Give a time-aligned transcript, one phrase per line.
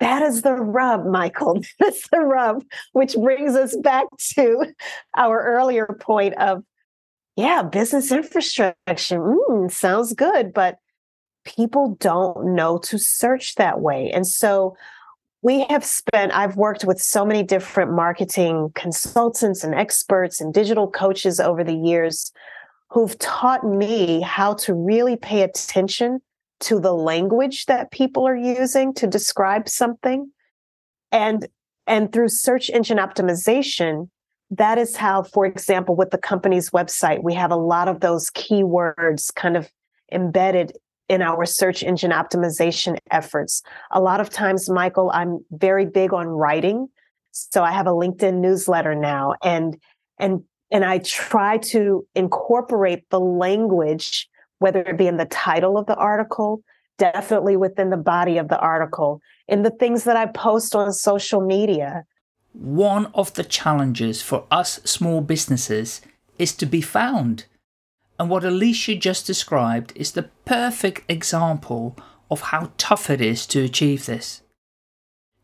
[0.00, 1.60] that is the rub, Michael.
[1.78, 4.66] That's the rub, which brings us back to
[5.16, 6.64] our earlier point of,
[7.36, 9.20] yeah, business infrastructure.
[9.20, 10.78] Mm, sounds good, but
[11.44, 14.10] people don't know to search that way.
[14.10, 14.76] And so
[15.42, 20.90] we have spent, I've worked with so many different marketing consultants and experts and digital
[20.90, 22.32] coaches over the years
[22.88, 26.20] who've taught me how to really pay attention
[26.60, 30.30] to the language that people are using to describe something.
[31.12, 31.48] And
[31.86, 34.08] and through search engine optimization
[34.50, 38.30] that is how for example with the company's website we have a lot of those
[38.30, 39.70] keywords kind of
[40.12, 40.72] embedded
[41.08, 43.62] in our search engine optimization efforts.
[43.90, 46.88] A lot of times michael i'm very big on writing
[47.30, 49.76] so i have a linkedin newsletter now and
[50.18, 54.28] and and i try to incorporate the language
[54.60, 56.62] whether it be in the title of the article,
[56.98, 61.40] definitely within the body of the article, in the things that I post on social
[61.40, 62.04] media.
[62.52, 66.02] One of the challenges for us small businesses
[66.38, 67.46] is to be found.
[68.18, 71.96] And what Alicia just described is the perfect example
[72.30, 74.42] of how tough it is to achieve this.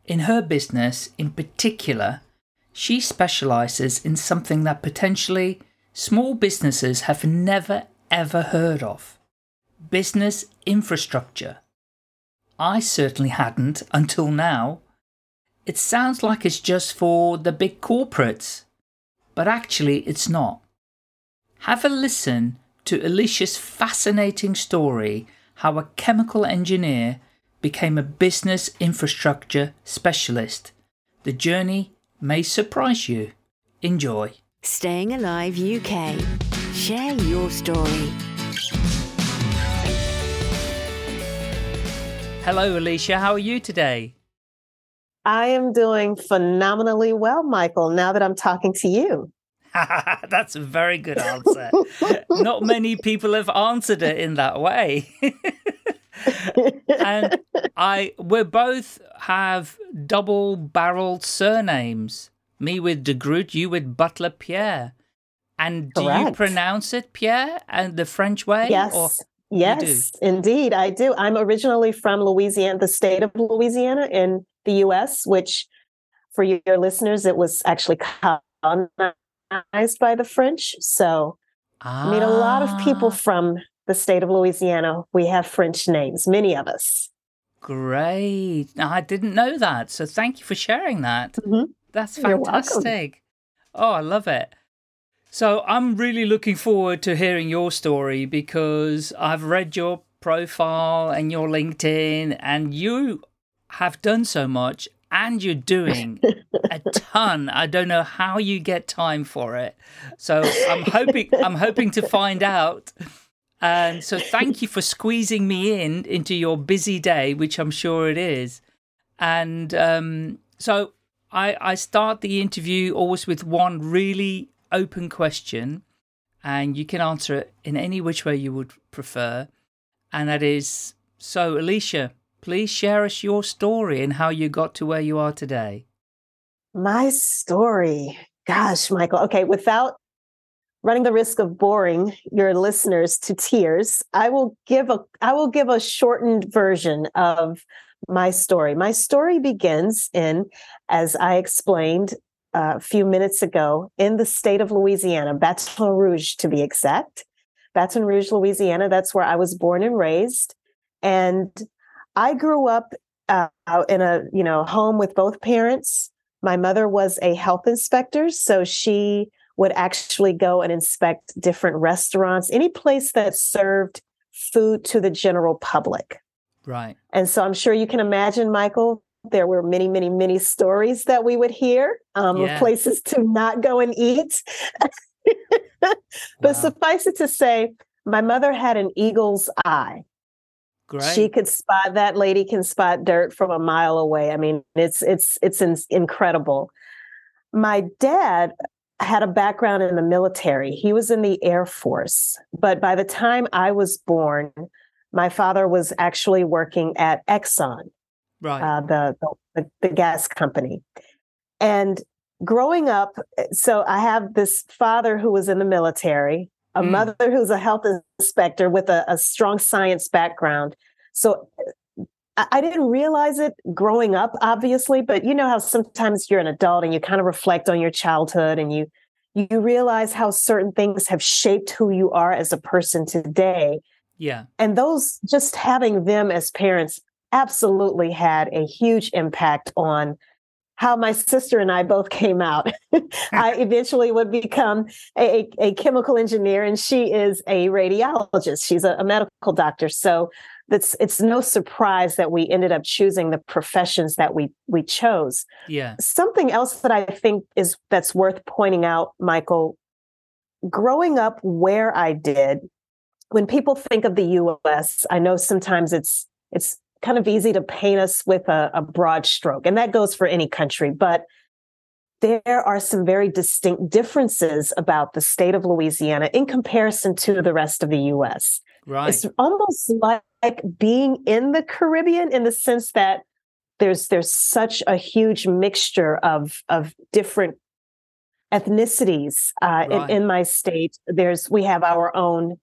[0.05, 2.21] In her business, in particular,
[2.71, 5.59] she specialises in something that potentially
[5.91, 9.17] small businesses have never ever heard of
[9.89, 11.57] business infrastructure.
[12.59, 14.79] I certainly hadn't until now.
[15.65, 18.63] It sounds like it's just for the big corporates,
[19.35, 20.61] but actually it's not.
[21.59, 27.19] Have a listen to Alicia's fascinating story how a chemical engineer
[27.61, 30.71] became a business infrastructure specialist.
[31.23, 31.91] The journey
[32.21, 33.31] may surprise you.
[33.81, 34.33] Enjoy.
[34.61, 36.46] Staying Alive UK.
[36.77, 38.13] Share your story.
[42.45, 43.17] Hello, Alicia.
[43.17, 44.13] How are you today?
[45.25, 49.31] I am doing phenomenally well, Michael, now that I'm talking to you.
[50.29, 51.71] That's a very good answer.
[52.29, 55.09] Not many people have answered it in that way.
[56.99, 57.39] and
[57.75, 62.29] I we both have double barreled surnames.
[62.59, 64.93] Me with de Groot, you with Butler Pierre.
[65.59, 66.25] And do Correct.
[66.25, 68.67] you pronounce it Pierre and the French way?
[68.69, 68.93] Yes.
[68.93, 69.09] Or-
[69.49, 71.15] yes, indeed, I do.
[71.17, 75.67] I'm originally from Louisiana, the state of Louisiana in the US, which
[76.33, 80.75] for your listeners, it was actually colonized by the French.
[80.79, 81.37] So
[81.81, 82.07] ah.
[82.07, 83.15] I mean, a lot of people ah.
[83.15, 83.57] from
[83.87, 87.09] the state of Louisiana, we have French names, many of us.
[87.61, 88.67] Great.
[88.77, 89.89] I didn't know that.
[89.89, 91.33] So thank you for sharing that.
[91.33, 91.71] Mm-hmm.
[91.91, 93.23] That's fantastic.
[93.73, 94.53] Oh, I love it.
[95.29, 101.31] So I'm really looking forward to hearing your story because I've read your profile and
[101.31, 103.23] your LinkedIn, and you
[103.71, 106.19] have done so much and you're doing
[106.71, 107.49] a ton.
[107.49, 109.75] I don't know how you get time for it.
[110.17, 112.91] So I'm hoping I'm hoping to find out.
[113.61, 118.09] And so thank you for squeezing me in into your busy day, which I'm sure
[118.09, 118.61] it is.
[119.17, 120.93] And um, so
[121.31, 125.83] I, I start the interview always with one really open question,
[126.43, 129.47] and you can answer it in any which way you would prefer.
[130.11, 132.11] And that is so, Alicia,
[132.41, 135.85] please share us your story and how you got to where you are today.
[136.73, 138.17] My story.
[138.45, 139.19] Gosh, Michael.
[139.19, 139.95] Okay, without
[140.83, 145.47] running the risk of boring your listeners to tears, I will give a I will
[145.47, 147.65] give a shortened version of
[148.07, 148.75] my story.
[148.75, 150.45] My story begins in,
[150.87, 152.13] as I explained,
[152.57, 157.23] a few minutes ago in the state of Louisiana, Baton Rouge to be exact.
[157.75, 160.55] Baton Rouge, Louisiana, that's where I was born and raised.
[161.03, 161.51] And
[162.15, 162.93] I grew up
[163.29, 163.49] uh,
[163.87, 166.11] in a, you know, home with both parents.
[166.41, 172.49] My mother was a health inspector, so she would actually go and inspect different restaurants,
[172.51, 174.01] any place that served
[174.33, 176.21] food to the general public.
[176.65, 176.95] Right.
[177.13, 181.23] And so I'm sure you can imagine, Michael, there were many, many, many stories that
[181.23, 182.53] we would hear um, yeah.
[182.53, 184.43] of places to not go and eat.
[185.81, 185.97] but
[186.41, 186.53] wow.
[186.53, 187.73] suffice it to say,
[188.05, 190.03] my mother had an eagle's eye.
[190.87, 191.13] Great.
[191.13, 194.31] She could spot that lady can spot dirt from a mile away.
[194.31, 196.71] I mean, it's it's it's in, incredible.
[197.51, 198.53] My dad
[199.01, 200.71] had a background in the military.
[200.71, 204.53] He was in the Air Force, but by the time I was born,
[205.11, 207.89] my father was actually working at Exxon
[208.41, 208.61] right?
[208.61, 209.15] Uh, the,
[209.55, 210.81] the the gas company,
[211.59, 212.01] and
[212.43, 213.13] growing up,
[213.51, 216.89] so I have this father who was in the military, a mm.
[216.89, 217.85] mother who's a health
[218.19, 220.75] inspector with a, a strong science background.
[221.13, 221.49] So
[222.37, 226.83] I didn't realize it growing up, obviously, but you know how sometimes you're an adult
[226.83, 228.91] and you kind of reflect on your childhood and you
[229.33, 233.79] you realize how certain things have shaped who you are as a person today.
[234.17, 234.45] Yeah.
[234.57, 236.99] And those just having them as parents
[237.31, 240.17] absolutely had a huge impact on
[240.77, 242.71] how my sister and I both came out.
[242.93, 242.99] Ah.
[243.33, 244.85] I eventually would become
[245.17, 248.63] a, a, chemical engineer, and she is a radiologist.
[248.63, 249.89] She's a, a medical doctor.
[249.89, 250.29] So
[250.69, 255.45] it's it's no surprise that we ended up choosing the professions that we we chose.
[255.67, 255.95] Yeah.
[255.99, 259.77] Something else that I think is that's worth pointing out, Michael,
[260.69, 262.59] growing up where I did,
[263.29, 267.61] when people think of the US, I know sometimes it's it's kind of easy to
[267.61, 271.25] paint us with a, a broad stroke, and that goes for any country, but
[272.21, 277.53] there are some very distinct differences about the state of Louisiana in comparison to the
[277.53, 278.61] rest of the US.
[278.85, 279.09] Right.
[279.09, 283.21] It's almost like being in the Caribbean in the sense that
[283.79, 287.57] there's there's such a huge mixture of of different
[288.51, 289.91] ethnicities uh, right.
[289.91, 290.97] in, in my state.
[291.05, 292.59] There's we have our own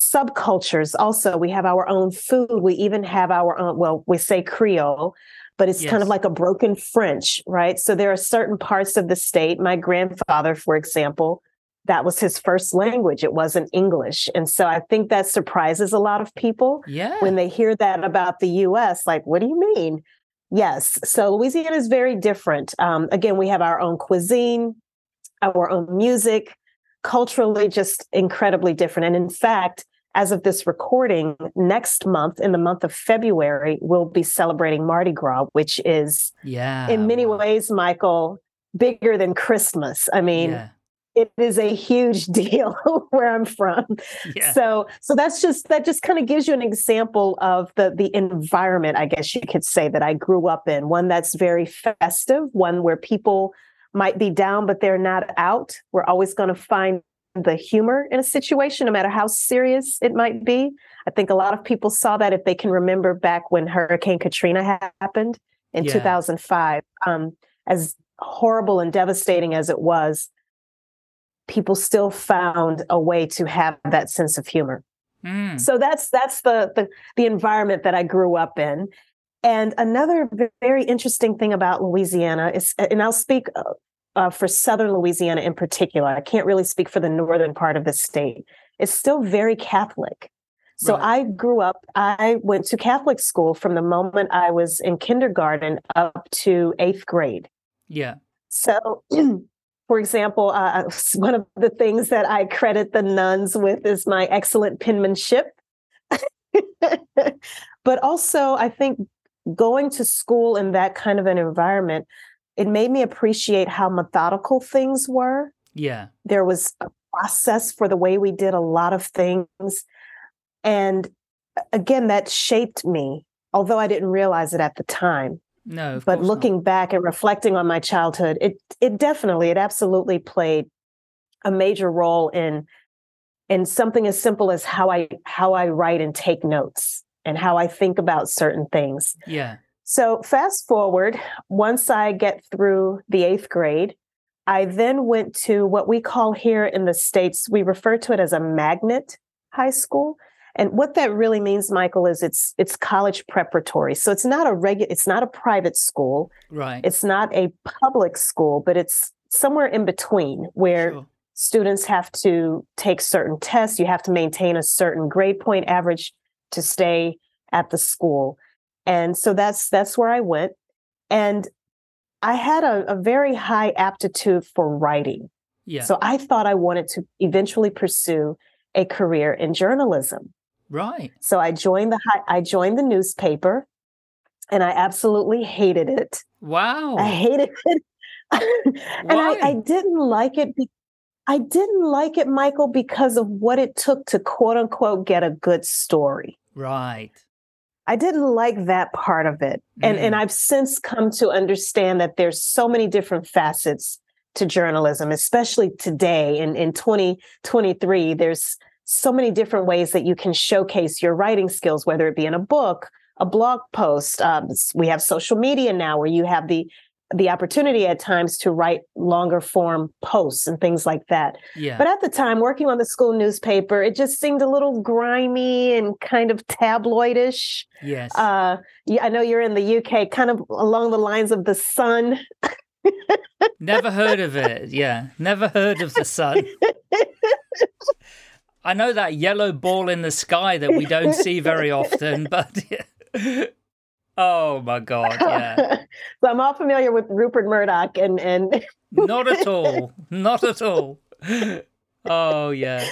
[0.00, 0.94] subcultures.
[0.98, 2.60] Also, we have our own food.
[2.60, 3.76] We even have our own.
[3.76, 5.14] Well, we say Creole,
[5.58, 5.90] but it's yes.
[5.90, 7.78] kind of like a broken French, right?
[7.78, 9.60] So there are certain parts of the state.
[9.60, 11.42] My grandfather, for example,
[11.86, 13.24] that was his first language.
[13.24, 14.28] It wasn't English.
[14.34, 17.16] And so I think that surprises a lot of people yeah.
[17.20, 19.06] when they hear that about the US.
[19.06, 20.02] Like, what do you mean?
[20.50, 20.98] Yes.
[21.04, 22.74] So Louisiana is very different.
[22.78, 24.76] Um, again, we have our own cuisine,
[25.40, 26.56] our own music,
[27.02, 29.06] culturally just incredibly different.
[29.06, 29.84] And in fact,
[30.14, 35.12] as of this recording, next month, in the month of February, we'll be celebrating Mardi
[35.12, 37.38] Gras, which is, yeah, in many wow.
[37.38, 38.38] ways, Michael,
[38.76, 40.08] bigger than Christmas.
[40.12, 40.68] I mean, yeah
[41.14, 42.72] it is a huge deal
[43.10, 43.84] where I'm from.
[44.34, 44.52] Yeah.
[44.52, 48.14] So so that's just that just kind of gives you an example of the the
[48.14, 50.88] environment, I guess you could say that I grew up in.
[50.88, 53.54] One that's very festive, one where people
[53.94, 55.76] might be down but they're not out.
[55.92, 57.02] We're always going to find
[57.34, 60.70] the humor in a situation no matter how serious it might be.
[61.06, 64.18] I think a lot of people saw that if they can remember back when Hurricane
[64.18, 65.38] Katrina happened
[65.72, 65.92] in yeah.
[65.92, 67.34] 2005 um,
[67.66, 70.28] as horrible and devastating as it was
[71.48, 74.82] people still found a way to have that sense of humor.
[75.24, 75.60] Mm.
[75.60, 78.88] So that's that's the, the the environment that I grew up in.
[79.42, 80.28] And another
[80.60, 83.62] very interesting thing about Louisiana is, and I'll speak uh,
[84.14, 86.08] uh, for Southern Louisiana in particular.
[86.08, 88.44] I can't really speak for the northern part of the state.
[88.78, 90.30] It's still very Catholic.
[90.76, 91.20] So right.
[91.20, 95.78] I grew up, I went to Catholic school from the moment I was in kindergarten
[95.94, 97.48] up to eighth grade.
[97.88, 98.14] Yeah.
[98.48, 99.04] So
[99.88, 100.84] for example, uh,
[101.14, 105.46] one of the things that I credit the nuns with is my excellent penmanship.
[107.84, 109.06] but also, I think
[109.54, 112.06] going to school in that kind of an environment,
[112.56, 115.52] it made me appreciate how methodical things were.
[115.74, 116.08] Yeah.
[116.24, 119.84] There was a process for the way we did a lot of things.
[120.62, 121.08] And
[121.72, 125.40] again, that shaped me, although I didn't realize it at the time.
[125.64, 126.64] No, but looking not.
[126.64, 130.66] back and reflecting on my childhood, it it definitely, it absolutely played
[131.44, 132.66] a major role in
[133.48, 137.56] in something as simple as how I how I write and take notes and how
[137.56, 139.16] I think about certain things.
[139.26, 139.56] Yeah.
[139.84, 143.94] So fast forward, once I get through the eighth grade,
[144.46, 148.20] I then went to what we call here in the States, we refer to it
[148.20, 149.18] as a magnet
[149.50, 150.16] high school.
[150.54, 153.94] And what that really means, Michael, is it's it's college preparatory.
[153.94, 156.30] So it's not a regular, it's not a private school.
[156.50, 156.84] Right.
[156.84, 161.06] It's not a public school, but it's somewhere in between where sure.
[161.32, 163.78] students have to take certain tests.
[163.78, 166.12] You have to maintain a certain grade point average
[166.52, 167.16] to stay
[167.52, 168.38] at the school.
[168.86, 170.52] And so that's that's where I went.
[171.10, 171.48] And
[172.22, 175.28] I had a, a very high aptitude for writing.
[175.66, 175.82] Yeah.
[175.82, 178.36] So I thought I wanted to eventually pursue
[178.74, 180.32] a career in journalism.
[180.70, 181.12] Right.
[181.20, 183.66] So I joined the I joined the newspaper
[184.50, 186.22] and I absolutely hated it.
[186.40, 186.96] Wow.
[186.96, 187.82] I hated it.
[188.32, 190.56] and I, I, didn't like it.
[190.56, 190.70] Be-
[191.26, 195.30] I didn't like it, Michael, because of what it took to quote unquote get a
[195.30, 196.38] good story.
[196.54, 197.10] Right.
[197.86, 199.62] I didn't like that part of it.
[199.80, 199.88] Mm.
[199.88, 200.18] And and mm.
[200.18, 203.98] I've since come to understand that there's so many different facets
[204.34, 208.14] to journalism, especially today in, in 2023.
[208.14, 212.26] There's so many different ways that you can showcase your writing skills, whether it be
[212.26, 214.20] in a book, a blog post.
[214.20, 216.70] Um, we have social media now where you have the
[217.14, 221.36] the opportunity at times to write longer form posts and things like that.
[221.56, 221.78] Yeah.
[221.78, 225.74] But at the time, working on the school newspaper, it just seemed a little grimy
[225.74, 227.64] and kind of tabloidish.
[227.82, 228.14] Yes.
[228.16, 231.54] Uh, yeah, I know you're in the UK, kind of along the lines of the
[231.54, 232.18] Sun.
[233.60, 234.70] never heard of it.
[234.70, 236.46] Yeah, never heard of the Sun.
[238.64, 242.64] I know that yellow ball in the sky that we don't see very often, but.
[244.16, 245.76] Oh my god, yeah.
[246.22, 249.92] so I'm all familiar with Rupert Murdoch and and Not at all.
[250.10, 250.98] Not at all.
[252.04, 252.84] Oh yeah.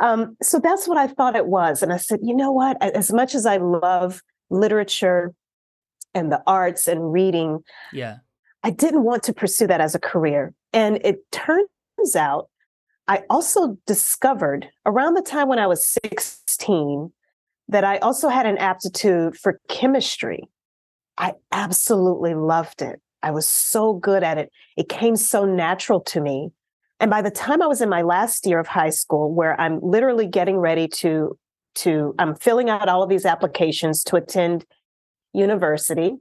[0.00, 2.80] um so that's what I thought it was and I said, "You know what?
[2.82, 5.34] As much as I love literature
[6.14, 8.18] and the arts and reading, yeah.
[8.62, 12.48] I didn't want to pursue that as a career." And it turns out
[13.08, 17.12] I also discovered around the time when I was 16
[17.72, 20.48] that I also had an aptitude for chemistry.
[21.18, 23.00] I absolutely loved it.
[23.22, 24.50] I was so good at it.
[24.76, 26.50] It came so natural to me.
[27.00, 29.80] And by the time I was in my last year of high school, where I'm
[29.80, 31.36] literally getting ready to,
[31.76, 34.64] to I'm filling out all of these applications to attend
[35.32, 36.14] university.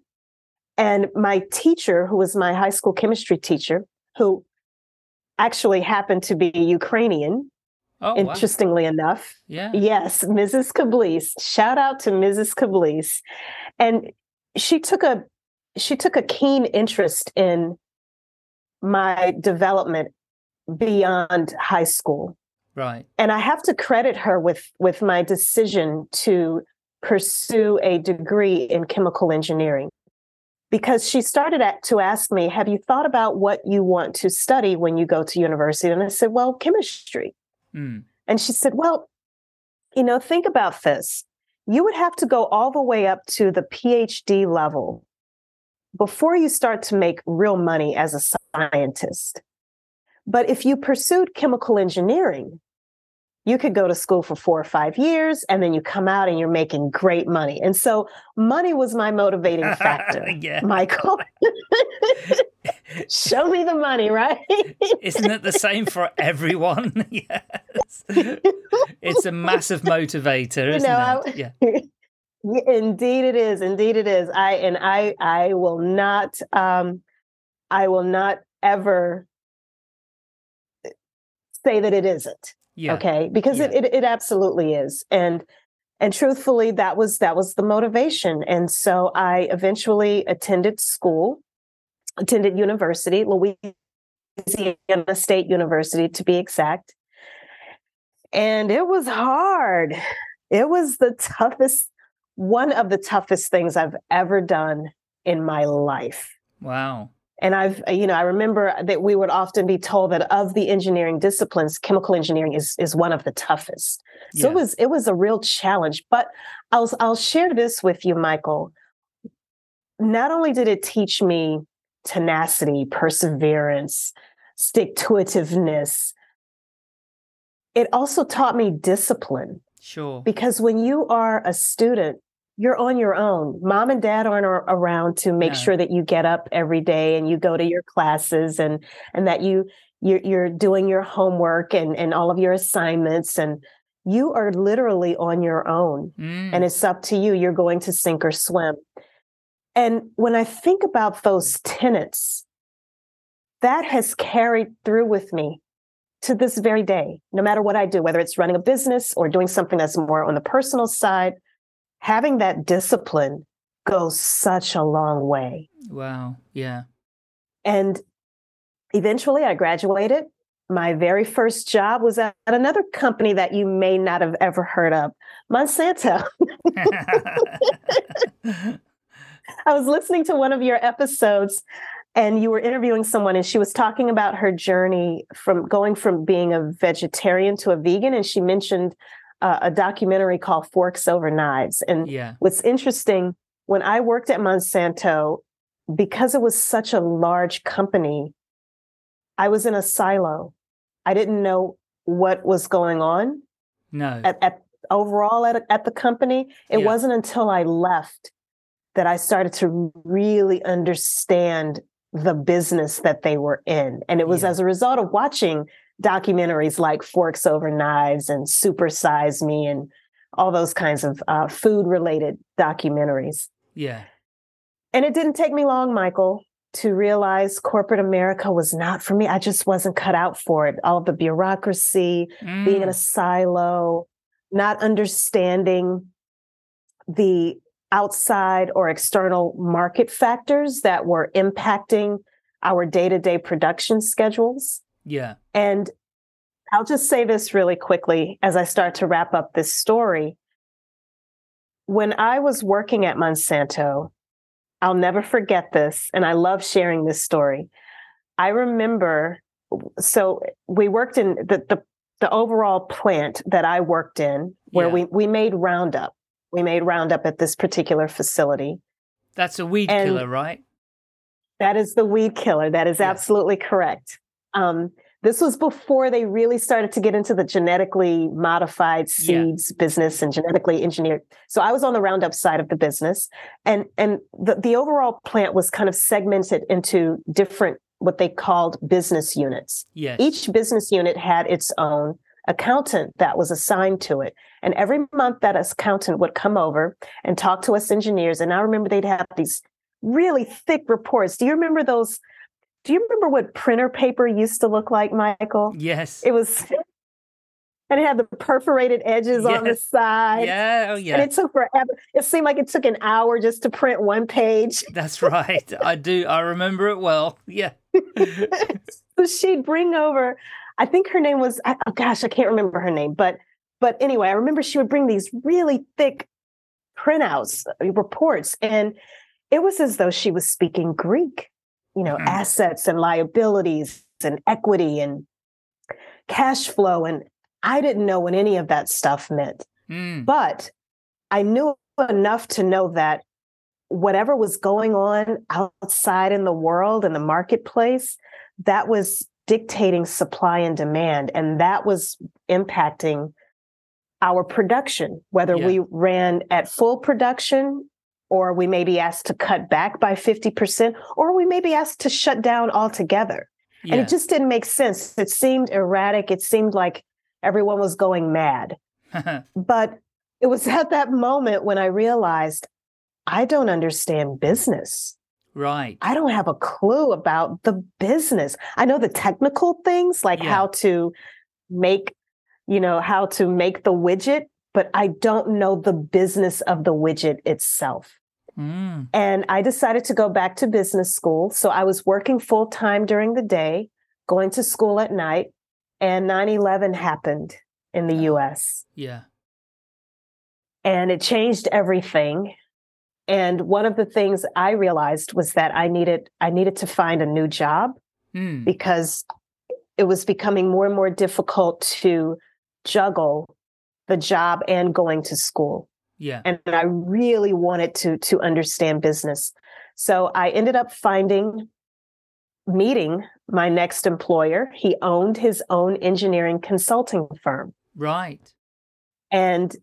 [0.77, 3.85] And my teacher, who was my high school chemistry teacher,
[4.17, 4.43] who
[5.37, 7.51] actually happened to be Ukrainian,
[8.01, 8.89] Oh, interestingly wow.
[8.89, 9.33] enough.
[9.47, 9.71] Yeah.
[9.73, 10.71] Yes, Mrs.
[10.73, 11.31] Kablis.
[11.39, 12.55] Shout out to Mrs.
[12.55, 13.21] Kablis.
[13.77, 14.11] And
[14.57, 15.23] she took a
[15.77, 17.77] she took a keen interest in
[18.81, 20.13] my development
[20.77, 22.35] beyond high school.
[22.75, 23.05] Right.
[23.17, 26.61] And I have to credit her with with my decision to
[27.01, 29.89] pursue a degree in chemical engineering.
[30.69, 34.29] Because she started at, to ask me, have you thought about what you want to
[34.29, 35.91] study when you go to university?
[35.91, 37.35] And I said, well, chemistry.
[37.75, 38.03] Mm.
[38.27, 39.09] And she said, Well,
[39.95, 41.23] you know, think about this.
[41.67, 45.05] You would have to go all the way up to the PhD level
[45.97, 49.41] before you start to make real money as a scientist.
[50.25, 52.59] But if you pursued chemical engineering,
[53.45, 56.29] you could go to school for four or five years and then you come out
[56.29, 57.59] and you're making great money.
[57.61, 60.61] And so money was my motivating factor, yeah.
[60.61, 61.19] Michael.
[63.09, 64.37] Show me the money, right?
[65.01, 67.07] Isn't it the same for everyone?
[67.11, 68.03] yes.
[69.01, 71.35] It's a massive motivator, isn't you know, it?
[71.35, 71.51] Yeah.
[71.61, 71.79] yeah.
[72.67, 73.61] Indeed it is.
[73.61, 74.29] Indeed it is.
[74.29, 77.01] I and I I will not um
[77.69, 79.27] I will not ever
[81.63, 82.55] say that it isn't.
[82.81, 82.95] Yeah.
[82.95, 83.29] Okay.
[83.31, 83.65] Because yeah.
[83.65, 85.05] it, it it absolutely is.
[85.11, 85.43] And
[85.99, 88.43] and truthfully that was that was the motivation.
[88.47, 91.41] And so I eventually attended school,
[92.17, 93.75] attended university, Louisiana
[95.13, 96.95] State University to be exact.
[98.33, 99.95] And it was hard.
[100.49, 101.87] It was the toughest,
[102.33, 104.89] one of the toughest things I've ever done
[105.23, 106.35] in my life.
[106.59, 107.11] Wow.
[107.41, 110.53] And I've, uh, you know, I remember that we would often be told that of
[110.53, 114.03] the engineering disciplines, chemical engineering is is one of the toughest.
[114.35, 114.51] So Yeah.
[114.51, 116.03] it was it was a real challenge.
[116.11, 116.27] But
[116.71, 118.71] I'll I'll share this with you, Michael.
[119.99, 121.59] Not only did it teach me
[122.03, 124.13] tenacity, perseverance,
[124.55, 126.13] stick to itiveness,
[127.75, 130.21] it also taught me discipline Sure.
[130.21, 132.19] because when you are a student,
[132.57, 133.59] you're on your own.
[133.63, 135.57] Mom and dad aren't around to make No.
[135.57, 139.27] sure that you get up every day and you go to your classes and and
[139.27, 139.65] that you
[140.01, 143.63] you're, you're doing your homework and and all of your assignments and
[144.03, 146.49] you are literally on your own Mm.
[146.53, 148.75] and it's up to you you're going to sink or swim
[149.75, 152.45] and when i think about those tenets
[153.61, 155.59] that has carried through with me
[156.23, 159.29] to this very day no matter what i do whether it's running a business or
[159.29, 161.33] doing something that's more on the personal side
[162.01, 163.45] having that discipline
[163.87, 166.35] goes such a long way wow.
[166.53, 166.83] Yeah.
[167.63, 167.99] and
[168.93, 170.25] eventually i graduated
[170.69, 174.93] my very first job was at another company that you may not have ever heard
[174.93, 175.11] of
[175.51, 176.25] monsanto
[179.65, 181.63] I was listening to one of your episodes
[182.13, 186.25] and you were interviewing someone and she was talking about her journey from going from
[186.25, 188.95] being a vegetarian to a vegan and she mentioned
[189.41, 192.35] uh, a documentary called Forks Over Knives and yeah.
[192.39, 195.39] what's interesting when I worked at Monsanto
[195.93, 198.33] because it was such a large company
[199.37, 200.53] I was in a silo
[201.05, 203.41] I didn't know what was going on
[203.91, 204.21] No.
[204.23, 206.85] at, at overall at, at the company it Yeah.
[206.85, 208.31] wasn't until i left
[208.95, 211.79] that i started to really understand
[212.13, 214.49] the business that they were in and it was Yeah.
[214.49, 215.65] as a result of watching
[216.01, 219.91] documentaries like forks over knives and super size me and
[220.33, 224.03] all those kinds of uh, food related documentaries Yeah.
[224.93, 226.43] and it didn't take me long, Michael,
[226.73, 229.27] to realize corporate America was not for me.
[229.27, 230.75] I just wasn't cut out for it.
[230.83, 232.65] All of the bureaucracy, mm.
[232.65, 232.95] being in a mm.
[232.95, 234.07] silo,
[234.51, 236.07] not understanding
[237.07, 237.55] the
[237.91, 242.19] outside or external market factors that were impacting
[242.63, 244.81] our day to day production schedules.
[245.05, 245.35] Yeah.
[245.53, 245.89] And
[246.71, 250.37] I'll just say this really quickly as I start to wrap up this story.
[251.85, 254.11] When I was working at Monsanto,
[254.81, 257.69] I'll never forget this, and I love sharing this story.
[258.37, 259.39] I remember,
[259.99, 261.83] so we worked in the the,
[262.19, 264.93] the overall plant that I worked in, where yeah.
[264.93, 266.15] we we made Roundup.
[266.51, 268.77] We made Roundup at this particular facility.
[269.35, 270.61] That's a weed and killer, right?
[271.59, 272.69] That is the weed killer.
[272.69, 274.19] That is absolutely correct.
[274.53, 274.91] Um,
[275.23, 279.75] this was before they really started to get into the genetically modified seeds yeah.
[279.77, 281.21] business and genetically engineered.
[281.47, 283.29] So I was on the Roundup side of the business,
[283.63, 288.77] and and the, the overall plant was kind of segmented into different what they called
[288.87, 289.85] business units.
[289.93, 290.19] Yes.
[290.19, 292.17] Each business unit had its own
[292.47, 294.33] accountant that was assigned to it.
[294.63, 298.41] And every month that accountant would come over and talk to us engineers.
[298.41, 299.61] And I remember they'd have these
[300.01, 301.37] really thick reports.
[301.37, 302.19] Do you remember those
[302.83, 305.73] do you remember what printer paper used to look like, Michael?
[305.77, 306.23] Yes.
[306.25, 306.65] It was
[307.91, 309.57] and it had the perforated edges yes.
[309.57, 310.45] on the side.
[310.45, 311.15] Yeah, oh yeah.
[311.15, 311.91] And it took forever.
[312.13, 314.83] It seemed like it took an hour just to print one page.
[314.93, 315.71] That's right.
[315.83, 316.25] I do.
[316.25, 317.37] I remember it well.
[317.47, 317.71] Yeah.
[319.17, 320.37] so she'd bring over.
[320.77, 321.59] I think her name was.
[321.65, 323.13] Oh gosh, I can't remember her name.
[323.13, 323.39] But
[323.81, 326.29] but anyway, I remember she would bring these really thick
[326.97, 328.95] printouts, uh, reports, and
[329.51, 331.51] it was as though she was speaking Greek
[331.95, 332.27] you know, mm-hmm.
[332.27, 335.25] assets and liabilities and equity and
[336.27, 337.05] cash flow.
[337.05, 337.23] And
[337.63, 339.65] I didn't know what any of that stuff meant.
[339.89, 340.25] Mm.
[340.25, 340.71] But
[341.29, 341.75] I knew
[342.09, 343.23] enough to know that
[343.89, 348.17] whatever was going on outside in the world and the marketplace,
[348.65, 351.31] that was dictating supply and demand.
[351.35, 352.17] And that was
[352.49, 353.33] impacting
[354.21, 355.65] our production, whether yeah.
[355.65, 357.89] we ran at full production
[358.31, 361.99] or we may be asked to cut back by 50%, or we may be asked
[361.99, 363.49] to shut down altogether.
[363.83, 363.95] Yeah.
[363.95, 365.17] And it just didn't make sense.
[365.17, 366.31] It seemed erratic.
[366.31, 367.03] It seemed like
[367.43, 368.77] everyone was going mad.
[369.55, 369.99] but
[370.39, 372.67] it was at that moment when I realized
[373.27, 375.17] I don't understand business.
[375.53, 375.97] Right.
[376.01, 378.55] I don't have a clue about the business.
[378.77, 380.55] I know the technical things like yeah.
[380.55, 381.11] how to
[381.69, 382.15] make,
[382.65, 386.93] you know, how to make the widget, but I don't know the business of the
[386.93, 388.20] widget itself.
[388.57, 389.07] Mm.
[389.13, 391.49] And I decided to go back to business school.
[391.51, 393.89] So I was working full time during the day,
[394.27, 395.47] going to school at night,
[395.99, 397.55] and 9 11 happened
[397.93, 398.85] in the US.
[398.95, 399.21] Yeah.
[400.83, 402.55] And it changed everything.
[403.27, 407.21] And one of the things I realized was that I needed I needed to find
[407.21, 407.91] a new job
[408.35, 408.65] mm.
[408.65, 409.23] because
[409.97, 412.37] it was becoming more and more difficult to
[412.83, 413.55] juggle
[414.07, 415.87] the job and going to school.
[416.21, 416.43] Yeah.
[416.45, 419.53] And I really wanted to to understand business.
[419.95, 421.67] So I ended up finding
[422.67, 424.69] meeting my next employer.
[424.75, 427.73] He owned his own engineering consulting firm.
[427.95, 428.39] Right.
[429.31, 429.75] And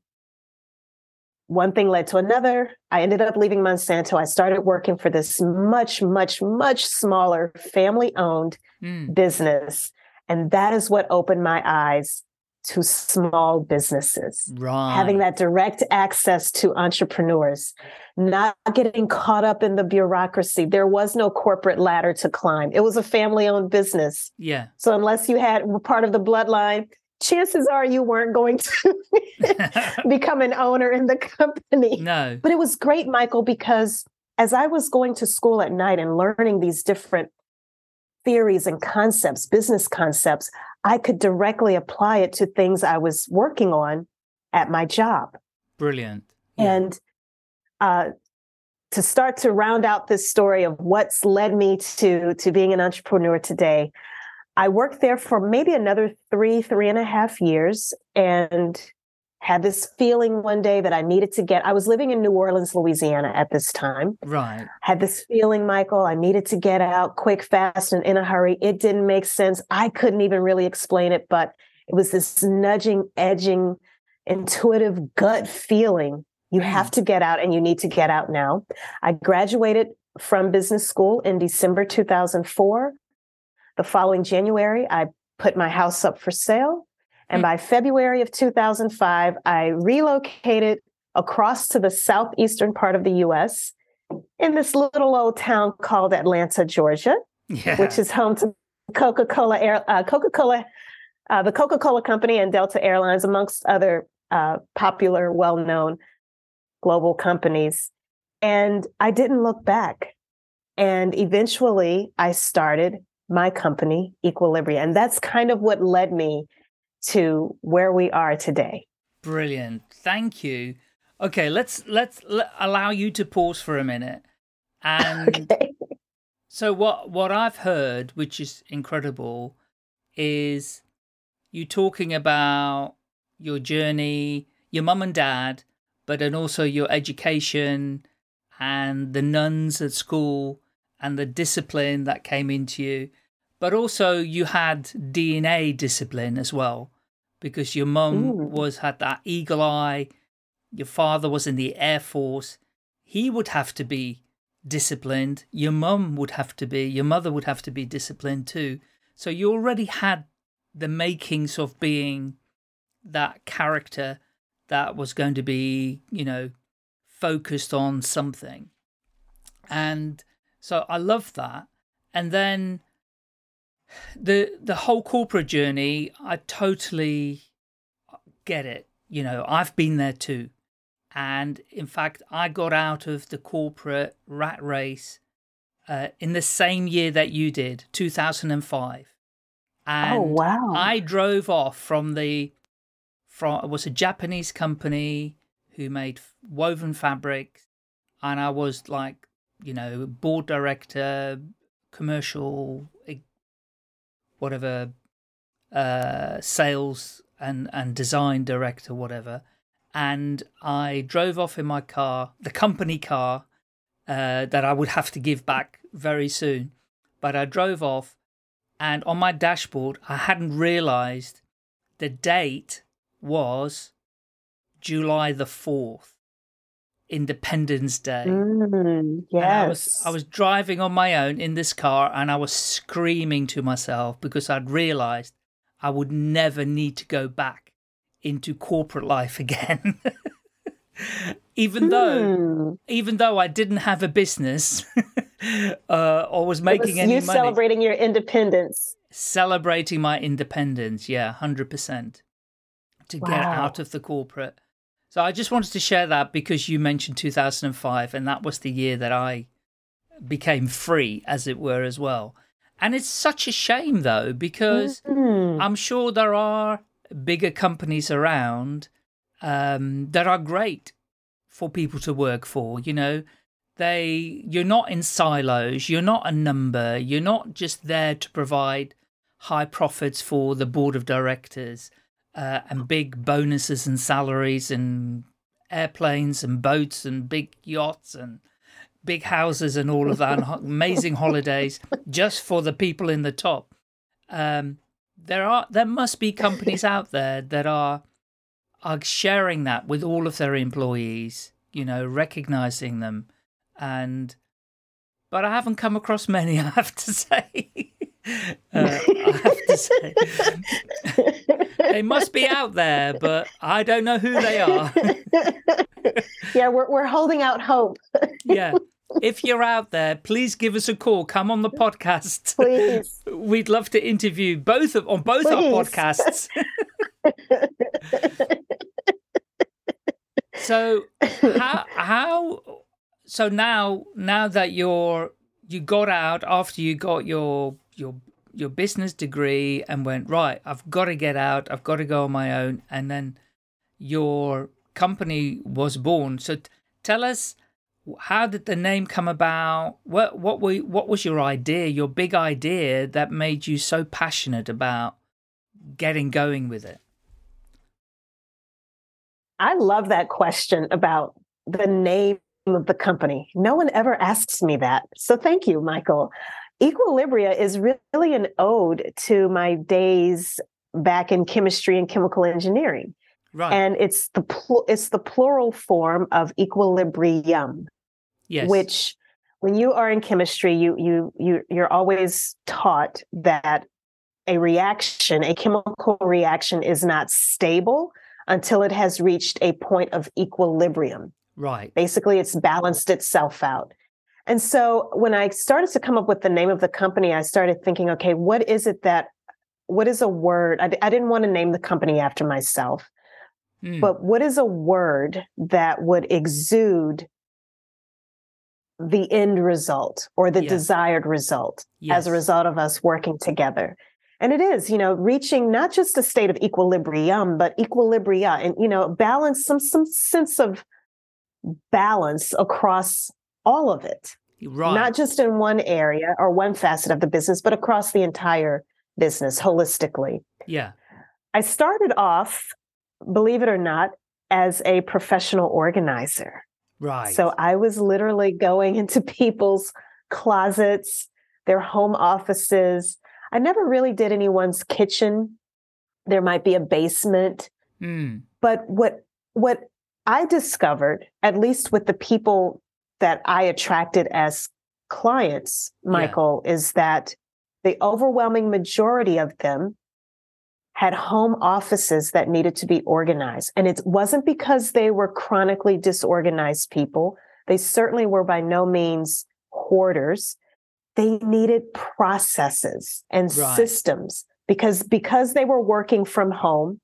[1.49, 2.71] one thing led to another.
[2.93, 4.17] I ended up leaving Monsanto.
[4.17, 9.13] I started working for this much, much, much smaller family owned mm.
[9.13, 9.91] business.
[10.29, 12.23] And that is what opened my eyes
[12.69, 14.95] to small businesses, right.
[14.95, 17.73] having that direct access to entrepreneurs,
[18.17, 20.67] not getting caught up in the bureaucracy.
[20.67, 22.71] There was no corporate ladder to climb.
[22.73, 24.31] It was a family owned business.
[24.37, 24.67] Yeah.
[24.77, 26.89] So unless you had part of the bloodline,
[27.23, 32.01] chances are you weren't going to become an owner in the company.
[32.01, 32.39] No.
[32.43, 34.05] But it was great, Michael, because
[34.37, 37.31] as I was going to school at night and learning these different
[38.29, 40.51] theories and concepts, business concepts,
[40.85, 44.07] I could directly apply it to things I was working on
[44.53, 45.39] at my job.
[45.79, 46.25] Brilliant.
[46.59, 46.75] Yeah.
[46.75, 47.01] And
[47.81, 48.11] uh,
[48.91, 52.83] to start to round out this story of what's led me to to being an
[52.83, 53.93] entrepreneur today,
[54.59, 58.79] I worked there for maybe another three, three and a half years, and
[59.41, 61.65] had this feeling one day that I needed to get.
[61.65, 64.19] I was living in New Orleans, Louisiana at this time.
[64.25, 64.67] Right.
[64.83, 68.59] Had this feeling, Michael, I needed to get out quick, fast, and in a hurry.
[68.61, 69.63] It didn't make sense.
[69.71, 71.55] I couldn't even really explain it, but
[71.87, 73.77] it was this nudging, edging,
[74.27, 76.25] intuitive gut feeling.
[76.51, 76.93] You have mm.
[76.93, 78.67] to get out and you need to get out now.
[79.03, 82.93] I graduated from business school in December 2004.
[83.77, 85.07] The following January, I
[85.39, 86.88] put my house up for sale
[87.31, 90.79] and by February of 2005, I relocated
[91.15, 93.73] across to the southeastern part of the US
[94.39, 97.17] in this little old town called Atlanta, Georgia,
[97.49, 97.77] yeah.
[97.77, 98.55] which is home to
[98.95, 100.65] Coca Cola Air, uh, Coca Cola,
[101.29, 105.99] uh, the Coca Cola Company, and Delta Airlines, amongst other uh, popular, well known
[106.83, 107.91] global companies.
[108.41, 110.15] And I didn't look back.
[110.77, 116.47] And eventually, I started my company, Equilibria, and that's kind of what led me
[117.13, 118.87] to where we are today.
[119.23, 120.77] Brilliant, thank you.
[121.21, 124.23] Okay, let's let's let, allow you to pause for a minute.
[124.83, 125.75] And okay.
[126.49, 129.57] so what what I've heard, which is incredible,
[130.17, 130.83] is
[131.51, 132.95] you talking about
[133.39, 135.65] your journey, your mum and dad,
[136.07, 138.05] but then also your education
[138.61, 140.61] and the nuns at school
[141.01, 143.11] and the discipline that came into you.
[143.61, 146.91] But also you had DNA discipline as well,
[147.41, 148.35] because your mum mm.
[148.35, 150.09] was had that eagle eye
[150.73, 152.59] your father was in the Air Force,
[153.03, 154.23] he would have to be
[154.67, 155.45] disciplined.
[155.51, 158.81] Your mum would have to be, your mother would have to be disciplined too.
[159.15, 160.25] So you already had
[160.75, 162.35] the makings of being
[163.05, 164.21] that character
[164.69, 166.51] that was going to be, you know,
[167.07, 168.69] focused on something.
[169.71, 170.23] And
[170.61, 171.67] so I love that.
[172.13, 172.81] And then
[174.17, 177.43] the the whole corporate journey, I totally
[178.45, 178.89] get it.
[179.09, 180.51] You know, I've been there too.
[181.15, 185.21] And in fact, I got out of the corporate rat race
[185.89, 189.07] uh, in the same year that you did, 2005.
[189.87, 190.73] And oh, wow.
[190.75, 192.53] I drove off from the,
[193.27, 195.37] from, it was a Japanese company
[195.77, 197.63] who made woven fabrics.
[198.23, 199.27] And I was like,
[199.63, 201.41] you know, board director,
[201.91, 202.91] commercial,
[204.39, 204.91] whatever,
[205.73, 209.43] uh, sales and, and design director, whatever
[209.95, 213.47] and I drove off in my car, the company car
[214.07, 216.73] uh, that I would have to give back very soon.
[217.21, 218.17] But I drove off,
[218.79, 221.41] and on my dashboard, I hadn't realized
[221.99, 222.85] the date
[223.21, 223.91] was
[224.81, 226.13] July the 4th.
[227.11, 228.25] Independence Day.
[228.27, 229.45] Mm, yes.
[229.45, 233.47] I was, I was driving on my own in this car and I was screaming
[233.49, 235.35] to myself because I'd realized
[235.81, 237.73] I would never need to go back
[238.23, 240.01] into corporate life again.
[241.57, 242.73] even though hmm.
[242.89, 244.85] even though I didn't have a business
[245.89, 247.39] uh, or was making was any you money.
[247.39, 248.97] celebrating your independence.
[249.11, 252.23] Celebrating my independence, yeah, hundred percent.
[253.09, 253.29] To wow.
[253.29, 254.61] get out of the corporate.
[255.09, 258.71] So I just wanted to share that because you mentioned 2005, and that was the
[258.71, 259.47] year that I
[260.27, 262.35] became free, as it were, as well.
[262.81, 265.61] And it's such a shame, though, because mm-hmm.
[265.61, 266.81] I'm sure there are
[267.25, 268.89] bigger companies around
[269.41, 270.93] um, that are great
[271.49, 272.79] for people to work for.
[272.79, 273.23] You know,
[273.77, 275.89] they you're not in silos.
[275.89, 276.99] You're not a number.
[276.99, 278.95] You're not just there to provide
[279.43, 281.91] high profits for the board of directors
[282.39, 285.25] uh, and big bonuses and salaries and
[285.73, 288.39] airplanes and boats and big yachts and
[289.05, 293.33] big houses and all of that and amazing holidays just for the people in the
[293.33, 293.75] top.
[294.29, 294.79] Um,
[295.17, 298.05] there are there must be companies out there that are
[298.85, 303.27] are sharing that with all of their employees, you know, recognizing them
[303.77, 304.37] and
[305.29, 307.95] but I haven't come across many, I have to say.
[308.27, 310.15] uh, I have to say.
[311.79, 314.93] they must be out there, but I don't know who they are.
[316.55, 317.99] yeah, we're we're holding out hope.
[318.45, 318.73] yeah
[319.23, 321.25] if you're out there, please give us a call.
[321.25, 322.57] Come on the podcast.
[322.57, 323.23] Please.
[323.33, 325.55] We'd love to interview both of on both please.
[325.55, 326.49] our podcasts.
[330.57, 332.63] so how how
[333.25, 335.33] so now now that you're
[335.67, 338.15] you got out after you got your your
[338.55, 342.25] your business degree and went right i've got to get out i've got to go
[342.25, 343.39] on my own and then
[343.99, 346.63] your company was born so t-
[347.03, 347.55] tell us
[348.19, 349.97] how did the name come about?
[350.05, 354.69] What what were what was your idea, your big idea that made you so passionate
[354.69, 355.17] about
[355.97, 357.01] getting going with it?
[359.59, 361.35] I love that question about
[361.67, 363.51] the name of the company.
[363.55, 365.05] No one ever asks me that.
[365.17, 366.31] So thank you, Michael.
[366.81, 370.61] Equilibria is really an ode to my days
[370.95, 373.15] back in chemistry and chemical engineering.
[373.53, 373.73] Right.
[373.73, 377.89] And it's the pl- it's the plural form of equilibrium
[378.49, 378.69] yes.
[378.69, 379.17] which
[379.61, 383.87] when you are in chemistry you you you you're always taught that
[384.47, 388.13] a reaction a chemical reaction is not stable
[388.47, 393.93] until it has reached a point of equilibrium right basically it's balanced itself out
[394.49, 397.43] And so when I started to come up with the name of the company, I
[397.43, 399.27] started thinking, okay, what is it that,
[399.87, 400.81] what is a word?
[400.81, 403.09] I, I didn't want to name the company after myself,
[403.85, 404.01] mm.
[404.01, 407.29] but what is a word that would exude
[408.99, 412.17] the end result or the desired result yes.
[412.17, 413.97] as a result of us working together?
[414.41, 418.75] And it is, you know, reaching not just a state of equilibrium, but equilibria and,
[418.79, 420.85] you know, balance, some, some sense of
[421.91, 423.31] balance across
[423.69, 424.35] all of it.
[424.67, 424.95] Right.
[424.95, 428.83] Not just in one area or one facet of the business, but across the entire
[429.19, 430.41] business holistically.
[430.67, 430.93] Yeah.
[431.53, 432.67] I started off,
[433.31, 434.11] believe it or not,
[434.51, 436.65] as a professional organizer.
[436.99, 437.33] Right.
[437.35, 439.93] So I was literally going into people's
[440.31, 441.29] closets,
[441.67, 443.19] their home offices.
[443.53, 445.59] I never really did anyone's kitchen.
[446.27, 447.69] There might be a basement.
[448.03, 448.43] Mm.
[448.63, 449.81] But what what
[450.27, 452.81] I discovered, at least with the people
[453.21, 454.69] that I attracted as
[455.09, 456.73] clients, Michael, yeah.
[456.73, 457.35] is that
[457.85, 459.97] the overwhelming majority of them
[460.93, 463.73] had home offices that needed to be organized.
[463.77, 467.37] And it wasn't because they were chronically disorganized people.
[467.69, 470.57] They certainly were by no means hoarders.
[471.15, 473.77] They needed processes and right.
[473.77, 477.01] systems because because they were working from home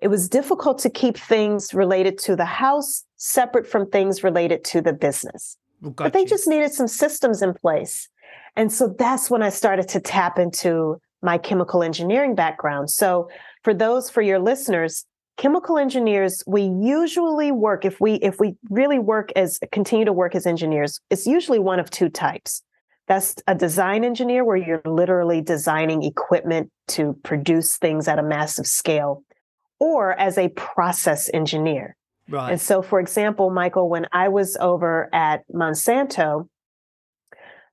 [0.00, 4.80] it was difficult to keep things related to the house separate from things related to
[4.80, 5.58] the business.
[5.82, 6.26] Well, but they you.
[6.26, 8.08] just needed some systems in place.
[8.56, 12.90] And so that's when I started to tap into my chemical engineering background.
[12.90, 13.28] So
[13.62, 15.04] for those for your listeners,
[15.36, 20.34] chemical engineers we usually work if we if we really work as continue to work
[20.34, 22.62] as engineers, it's usually one of two types.
[23.06, 28.66] That's a design engineer where you're literally designing equipment to produce things at a massive
[28.66, 29.24] scale
[29.78, 31.96] or as a process engineer.
[32.30, 32.52] Right.
[32.52, 36.48] And so, for example, Michael, when I was over at Monsanto,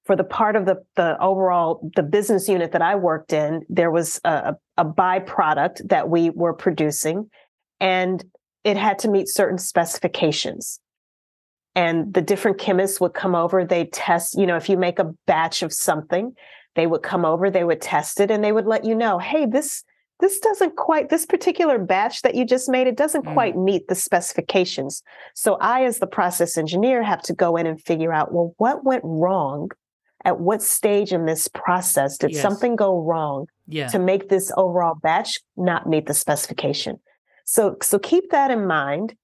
[0.03, 3.91] for the part of the, the overall the business unit that I worked in, there
[3.91, 7.29] was a, a byproduct that we were producing,
[7.79, 8.23] and
[8.63, 10.79] it had to meet certain specifications.
[11.75, 15.13] And the different chemists would come over, they test, you know, if you make a
[15.27, 16.33] batch of something,
[16.75, 19.45] they would come over, they would test it, and they would let you know, hey,
[19.45, 19.83] this
[20.19, 23.33] this doesn't quite this particular batch that you just made it doesn't mm.
[23.33, 25.03] quite meet the specifications
[25.33, 28.83] so i as the process engineer have to go in and figure out well what
[28.83, 29.69] went wrong
[30.25, 32.41] at what stage in this process did yes.
[32.41, 33.87] something go wrong yeah.
[33.87, 36.99] to make this overall batch not meet the specification
[37.45, 39.15] so so keep that in mind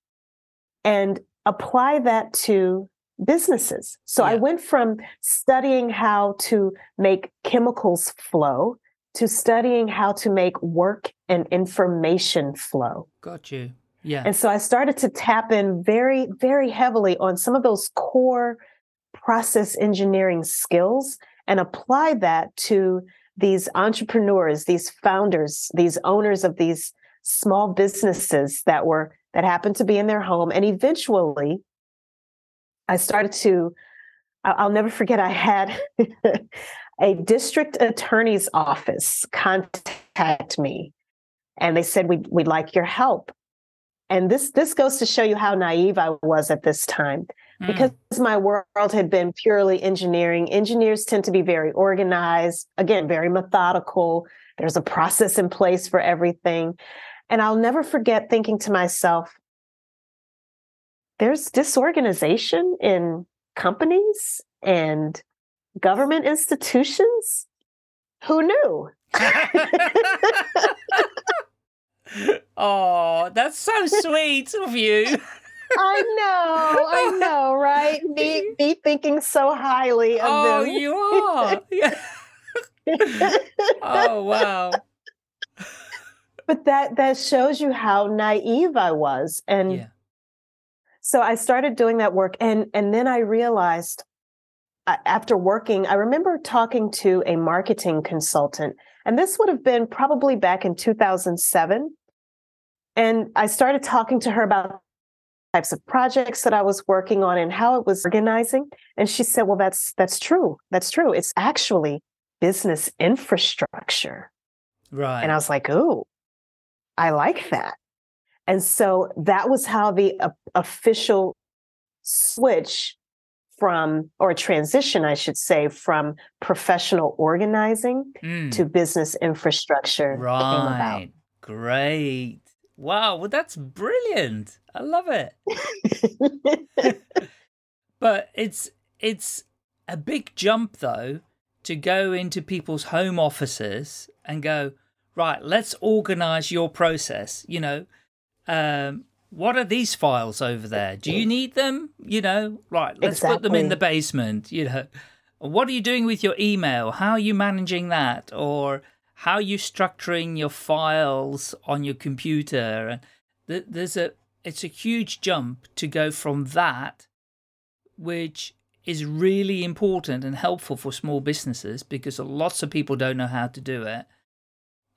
[0.84, 2.90] and apply that to
[3.24, 4.32] businesses so yeah.
[4.32, 8.78] i went from studying how to make chemicals flow
[9.16, 13.08] to studying how to make work and information flow.
[13.22, 13.72] Got you.
[14.04, 14.24] Yeah.
[14.26, 18.58] And so I started to tap in very, very heavily on some of those core
[19.14, 23.02] process engineering skills and apply that to
[23.38, 29.86] these entrepreneurs, these founders, these owners of these small businesses that were that happened to
[29.86, 30.52] be in their home.
[30.52, 31.62] And eventually
[32.88, 33.74] I started to
[34.44, 35.82] I'll never forget I had
[37.02, 40.94] a district attorney's office contact me
[41.58, 43.32] and they said we'd, we'd like your help.
[44.10, 47.26] And this this goes to show you how naive i was at this time
[47.62, 47.68] mm.
[47.68, 50.52] because my world had been purely engineering.
[50.52, 54.28] Engineers tend to be very organized again very methodical.
[54.58, 56.78] There's a process in place for everything.
[57.30, 59.34] And i'll never forget thinking to myself
[61.20, 63.26] there's disorganization in
[63.56, 65.22] companies and
[65.80, 67.48] government institutions?
[68.26, 68.90] Who knew?
[72.58, 75.18] oh, that's so sweet of you.
[75.78, 78.02] I know, I know, right?
[78.16, 80.76] Me, me thinking so highly of oh, them.
[80.76, 81.62] you are.
[81.72, 81.96] Yeah.
[83.82, 84.72] oh, wow.
[86.46, 89.88] But that that shows you how naive I was, and yeah.
[91.00, 94.04] so I started doing that work, and and then I realized
[94.88, 100.36] after working, I remember talking to a marketing consultant, and this would have been probably
[100.36, 101.96] back in 2007.
[102.96, 104.82] And I started talking to her about
[105.54, 108.70] types of projects that I was working on and how it was organizing.
[108.98, 110.58] And she said, "Well, that's that's true.
[110.72, 111.14] That's true.
[111.14, 112.02] It's actually
[112.42, 114.32] business infrastructure."
[114.92, 115.24] Right.
[115.24, 116.08] And I was like, "Oh,
[116.98, 117.76] I like that."
[118.48, 121.36] And so that was how the uh, official
[122.02, 122.98] switch
[123.58, 128.52] from, or a transition, I should say, from professional organizing mm.
[128.52, 130.16] to business infrastructure.
[130.18, 131.10] Right.
[131.42, 132.42] Great.
[132.78, 133.18] Wow.
[133.18, 134.60] Well, that's brilliant.
[134.74, 135.36] I love it.
[138.00, 139.44] but it's, it's,
[139.88, 141.20] a big jump, though,
[141.64, 144.72] to go into people's home offices and go,
[145.16, 147.46] right, let's organize your process.
[147.48, 147.86] You know,
[148.48, 150.96] um, what are these files over there?
[150.96, 151.90] Do you need them?
[152.00, 153.36] You know, right, let's exactly.
[153.36, 154.52] put them in the basement.
[154.52, 154.88] You know,
[155.40, 156.92] what are you doing with your email?
[156.92, 158.32] How are you managing that?
[158.34, 158.84] Or
[159.16, 163.00] how are you structuring your files on your computer?
[163.48, 164.12] And there's a,
[164.44, 167.08] it's a huge jump to go from that,
[167.98, 168.54] which
[168.86, 173.48] is really important and helpful for small businesses because lots of people don't know how
[173.48, 174.06] to do it.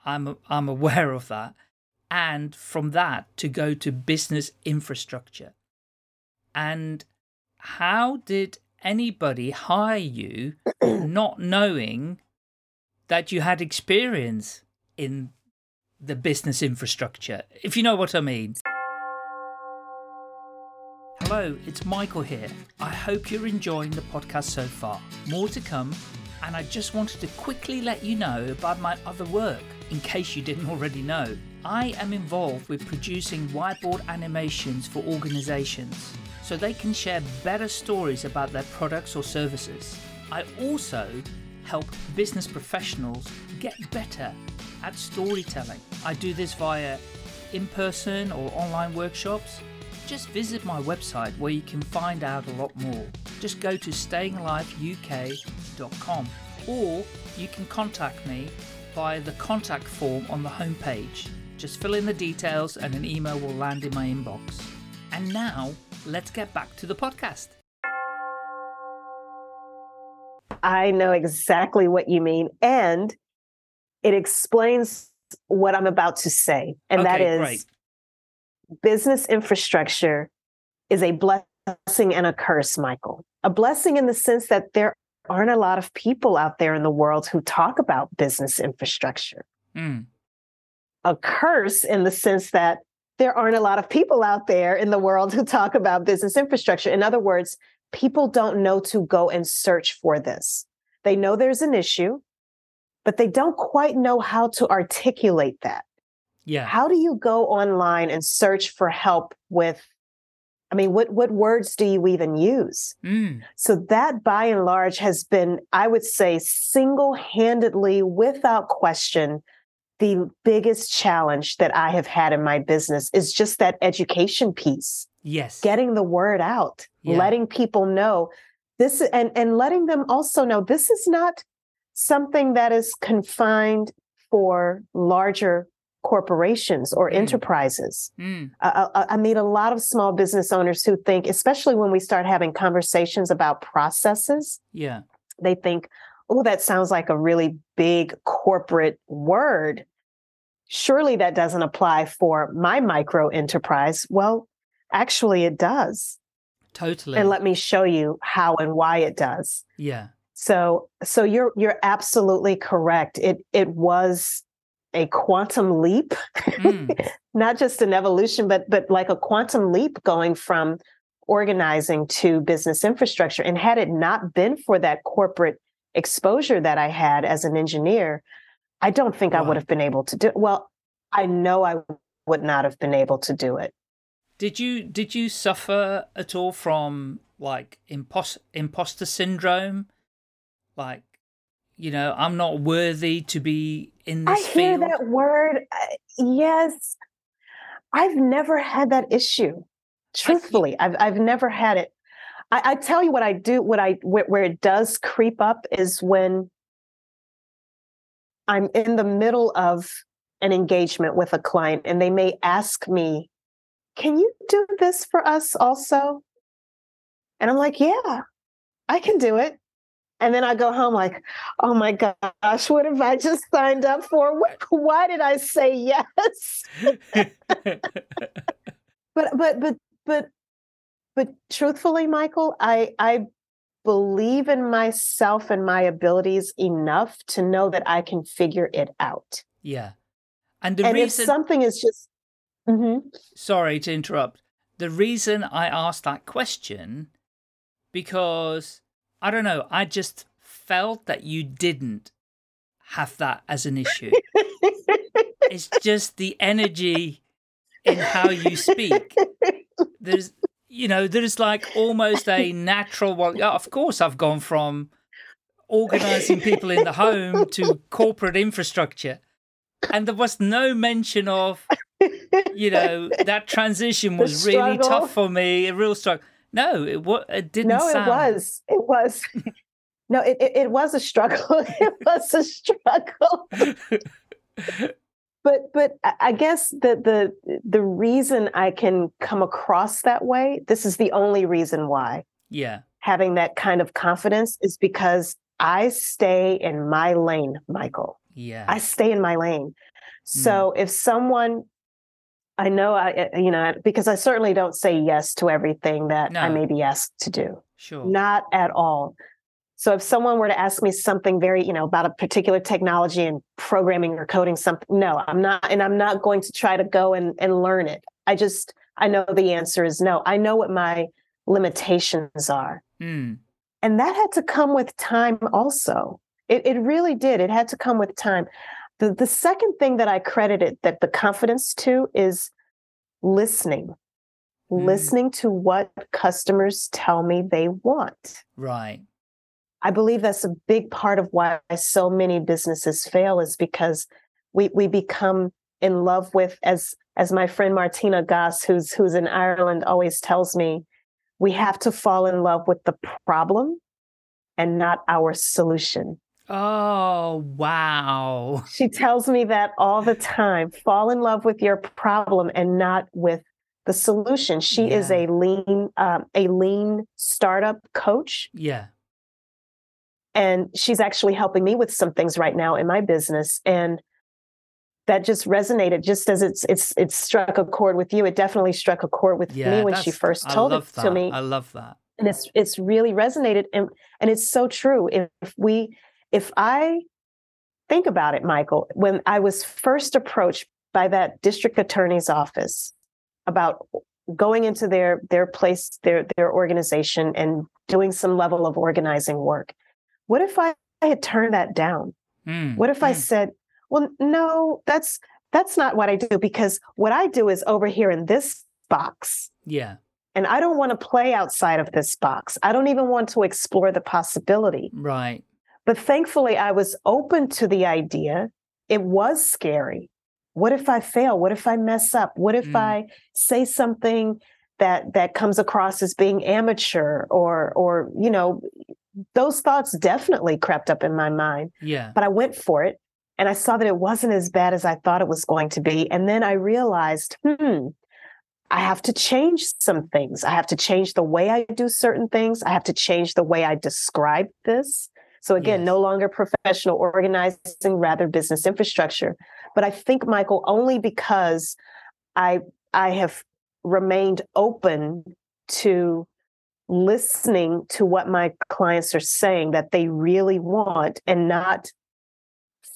[0.04, 1.54] I'm I'm aware of that.
[2.10, 5.54] And from that to go to business infrastructure.
[6.54, 7.04] And
[7.58, 12.20] how did anybody hire you not knowing
[13.08, 14.62] that you had experience
[14.96, 15.30] in
[16.00, 18.54] the business infrastructure, if you know what I mean?
[21.20, 22.48] Hello, it's Michael here.
[22.78, 25.00] I hope you're enjoying the podcast so far.
[25.28, 25.94] More to come,
[26.42, 30.36] and I just wanted to quickly let you know about my other work, in case
[30.36, 31.36] you didn't already know.
[31.64, 38.24] I am involved with producing whiteboard animations for organizations so they can share better stories
[38.24, 39.98] about their products or services.
[40.30, 41.08] I also
[41.64, 43.26] help business professionals
[43.58, 44.32] get better
[44.82, 45.80] at storytelling.
[46.04, 46.98] I do this via
[47.52, 49.60] in person or online workshops
[50.06, 53.06] just visit my website where you can find out a lot more.
[53.40, 56.28] Just go to stayingaliveuk.com
[56.66, 57.04] or
[57.36, 58.48] you can contact me
[58.96, 61.28] via the contact form on the homepage.
[61.56, 64.60] Just fill in the details and an email will land in my inbox.
[65.12, 65.72] And now,
[66.06, 67.48] let's get back to the podcast.
[70.62, 72.48] I know exactly what you mean.
[72.60, 73.14] And
[74.02, 75.12] it explains
[75.46, 76.74] what I'm about to say.
[76.90, 77.64] And okay, that is great
[78.82, 80.30] business infrastructure
[80.90, 83.24] is a blessing and a curse, Michael.
[83.42, 84.94] A blessing in the sense that there
[85.30, 89.44] aren't a lot of people out there in the world who talk about business infrastructure.
[89.76, 90.06] Mm.
[91.04, 92.78] A curse in the sense that
[93.18, 96.36] there aren't a lot of people out there in the world who talk about business
[96.36, 96.90] infrastructure.
[96.90, 97.56] In other words,
[97.92, 100.66] people don't know to go and search for this.
[101.04, 102.20] They know there's an issue,
[103.04, 105.84] but they don't quite know how to articulate that.
[106.44, 106.64] Yeah.
[106.64, 109.82] How do you go online and search for help with
[110.70, 112.96] I mean, what what words do you even use?
[113.04, 113.42] Mm.
[113.54, 119.42] So that by and large has been, I would say, single-handedly, without question,
[119.98, 125.06] the biggest challenge that I have had in my business is just that education piece.
[125.22, 125.60] Yes.
[125.60, 127.16] Getting the word out, yeah.
[127.16, 128.30] letting people know
[128.78, 131.42] this and, and letting them also know this is not
[131.94, 133.92] something that is confined
[134.30, 135.66] for larger
[136.06, 137.14] corporations or mm.
[137.14, 138.12] enterprises.
[138.16, 138.52] Mm.
[138.60, 141.98] Uh, I, I meet a lot of small business owners who think, especially when we
[141.98, 145.00] start having conversations about processes, yeah,
[145.42, 145.88] they think,
[146.30, 149.84] "Oh, that sounds like a really big corporate word."
[150.68, 154.06] Surely that doesn't apply for my micro enterprise.
[154.08, 154.48] Well,
[154.92, 156.18] actually, it does.
[156.72, 157.18] Totally.
[157.18, 159.64] And let me show you how and why it does.
[159.76, 160.08] Yeah.
[160.34, 163.18] So so you're you're absolutely correct.
[163.18, 164.44] It it was
[164.96, 167.08] a quantum leap, mm.
[167.34, 170.78] not just an evolution, but but like a quantum leap going from
[171.28, 173.42] organizing to business infrastructure.
[173.42, 175.60] And had it not been for that corporate
[175.94, 178.22] exposure that I had as an engineer,
[178.80, 179.40] I don't think wow.
[179.40, 180.36] I would have been able to do it.
[180.36, 180.70] Well,
[181.12, 181.76] I know I
[182.26, 183.72] would not have been able to do it.
[184.38, 189.86] Did you did you suffer at all from like impost, imposter syndrome?
[190.76, 191.02] Like
[191.76, 195.66] you know, I'm not worthy to be in this I hear that word.
[195.70, 195.76] Uh,
[196.18, 196.96] yes.
[197.92, 199.62] I've never had that issue.
[200.14, 201.92] Truthfully, I've I've never had it.
[202.50, 203.62] I, I tell you what I do.
[203.62, 206.50] What I where, where it does creep up is when
[208.48, 209.88] I'm in the middle of
[210.40, 213.28] an engagement with a client, and they may ask me,
[213.94, 216.22] "Can you do this for us also?"
[217.40, 218.22] And I'm like, "Yeah,
[218.88, 219.58] I can do it."
[220.20, 221.22] And then I go home like,
[221.60, 224.40] oh my gosh, what have I just signed up for?
[224.70, 226.62] Why did I say yes?
[229.14, 229.76] but but but
[230.06, 230.28] but
[231.14, 233.26] but truthfully, Michael, I I
[233.84, 239.44] believe in myself and my abilities enough to know that I can figure it out.
[239.62, 239.92] Yeah.
[240.60, 242.08] And the and reason if something is just
[242.68, 243.06] mm-hmm.
[243.34, 244.42] sorry to interrupt.
[244.78, 247.08] The reason I asked that question
[247.92, 248.82] because
[249.20, 249.66] I don't know.
[249.70, 252.12] I just felt that you didn't
[252.88, 254.10] have that as an issue.
[255.50, 257.22] it's just the energy
[257.84, 259.14] in how you speak.
[260.00, 260.32] There's
[260.76, 263.14] you know, there's like almost a natural.
[263.14, 264.90] Well, of course, I've gone from
[265.68, 269.20] organizing people in the home to corporate infrastructure,
[269.90, 271.66] and there was no mention of,
[272.54, 275.68] you know, that transition was really tough for me.
[275.68, 276.24] A real struggle.
[276.52, 277.70] No, it what it didn't.
[277.70, 278.06] No, sound.
[278.06, 278.62] it was.
[278.68, 279.22] It was.
[280.08, 281.64] no, it, it, it was a struggle.
[281.80, 283.48] it was a struggle.
[285.44, 290.86] but but I guess the the the reason I can come across that way, this
[290.86, 292.24] is the only reason why.
[292.50, 292.80] Yeah.
[293.00, 298.18] Having that kind of confidence is because I stay in my lane, Michael.
[298.34, 298.64] Yeah.
[298.68, 299.74] I stay in my lane.
[300.24, 300.80] So mm.
[300.80, 301.64] if someone
[302.58, 306.40] I know I you know because I certainly don't say yes to everything that no.
[306.40, 307.62] I may be asked to do.
[307.76, 308.04] Sure.
[308.04, 309.14] Not at all.
[309.76, 313.22] So if someone were to ask me something very, you know, about a particular technology
[313.22, 316.84] and programming or coding something, no, I'm not, and I'm not going to try to
[316.84, 318.02] go and, and learn it.
[318.26, 320.22] I just, I know the answer is no.
[320.24, 321.08] I know what my
[321.46, 322.82] limitations are.
[323.02, 323.36] Mm.
[323.82, 326.20] And that had to come with time also.
[326.48, 327.40] It, it really did.
[327.40, 328.46] It had to come with time.
[328.98, 332.50] The, the second thing that I credited that the confidence to is
[333.22, 333.94] listening.
[334.70, 334.84] Mm.
[334.84, 338.42] Listening to what customers tell me they want.
[338.56, 339.00] Right
[339.86, 344.08] I believe that's a big part of why so many businesses fail is because
[344.52, 349.28] we we become in love with as as my friend Martina Goss, who's who's in
[349.28, 350.84] Ireland, always tells me,
[351.38, 353.78] we have to fall in love with the problem
[354.58, 356.18] and not our solution.
[356.48, 358.64] Oh, wow.
[358.70, 360.70] She tells me that all the time.
[360.70, 363.42] Fall in love with your problem and not with
[363.84, 364.60] the solution.
[364.60, 364.98] She yeah.
[364.98, 368.50] is a lean um, a lean startup coach.
[368.52, 368.86] Yeah
[370.36, 374.00] and she's actually helping me with some things right now in my business and
[375.06, 378.72] that just resonated just as it's it's it struck a chord with you it definitely
[378.72, 381.02] struck a chord with yeah, me when she first told it that.
[381.02, 383.88] to me i love that and it's it's really resonated and
[384.20, 385.96] and it's so true if we
[386.32, 387.00] if i
[387.88, 392.92] think about it michael when i was first approached by that district attorney's office
[393.46, 393.86] about
[394.34, 399.72] going into their their place their their organization and doing some level of organizing work
[400.26, 402.14] what if I had turned that down?
[402.46, 403.04] Mm, what if mm.
[403.04, 403.50] I said,
[403.90, 405.18] well, no, that's
[405.52, 409.50] that's not what I do because what I do is over here in this box.
[409.64, 409.96] Yeah.
[410.34, 412.58] And I don't want to play outside of this box.
[412.62, 414.90] I don't even want to explore the possibility.
[414.92, 415.42] Right.
[415.86, 418.50] But thankfully, I was open to the idea.
[418.88, 420.10] It was scary.
[420.52, 421.38] What if I fail?
[421.38, 422.32] What if I mess up?
[422.36, 422.76] What if mm.
[422.76, 424.40] I say something
[424.78, 428.60] that that comes across as being amateur or or you know
[429.34, 431.72] those thoughts definitely crept up in my mind.
[431.80, 432.12] Yeah.
[432.14, 433.00] But I went for it
[433.38, 435.80] and I saw that it wasn't as bad as I thought it was going to
[435.80, 436.10] be.
[436.10, 437.88] And then I realized, hmm,
[438.70, 440.44] I have to change some things.
[440.44, 442.62] I have to change the way I do certain things.
[442.62, 445.08] I have to change the way I describe this.
[445.46, 445.86] So again, yes.
[445.86, 449.36] no longer professional organizing, rather business infrastructure.
[449.76, 451.76] But I think, Michael, only because
[452.34, 453.44] I I have
[453.84, 455.36] remained open
[455.68, 456.26] to
[456.88, 461.92] listening to what my clients are saying that they really want and not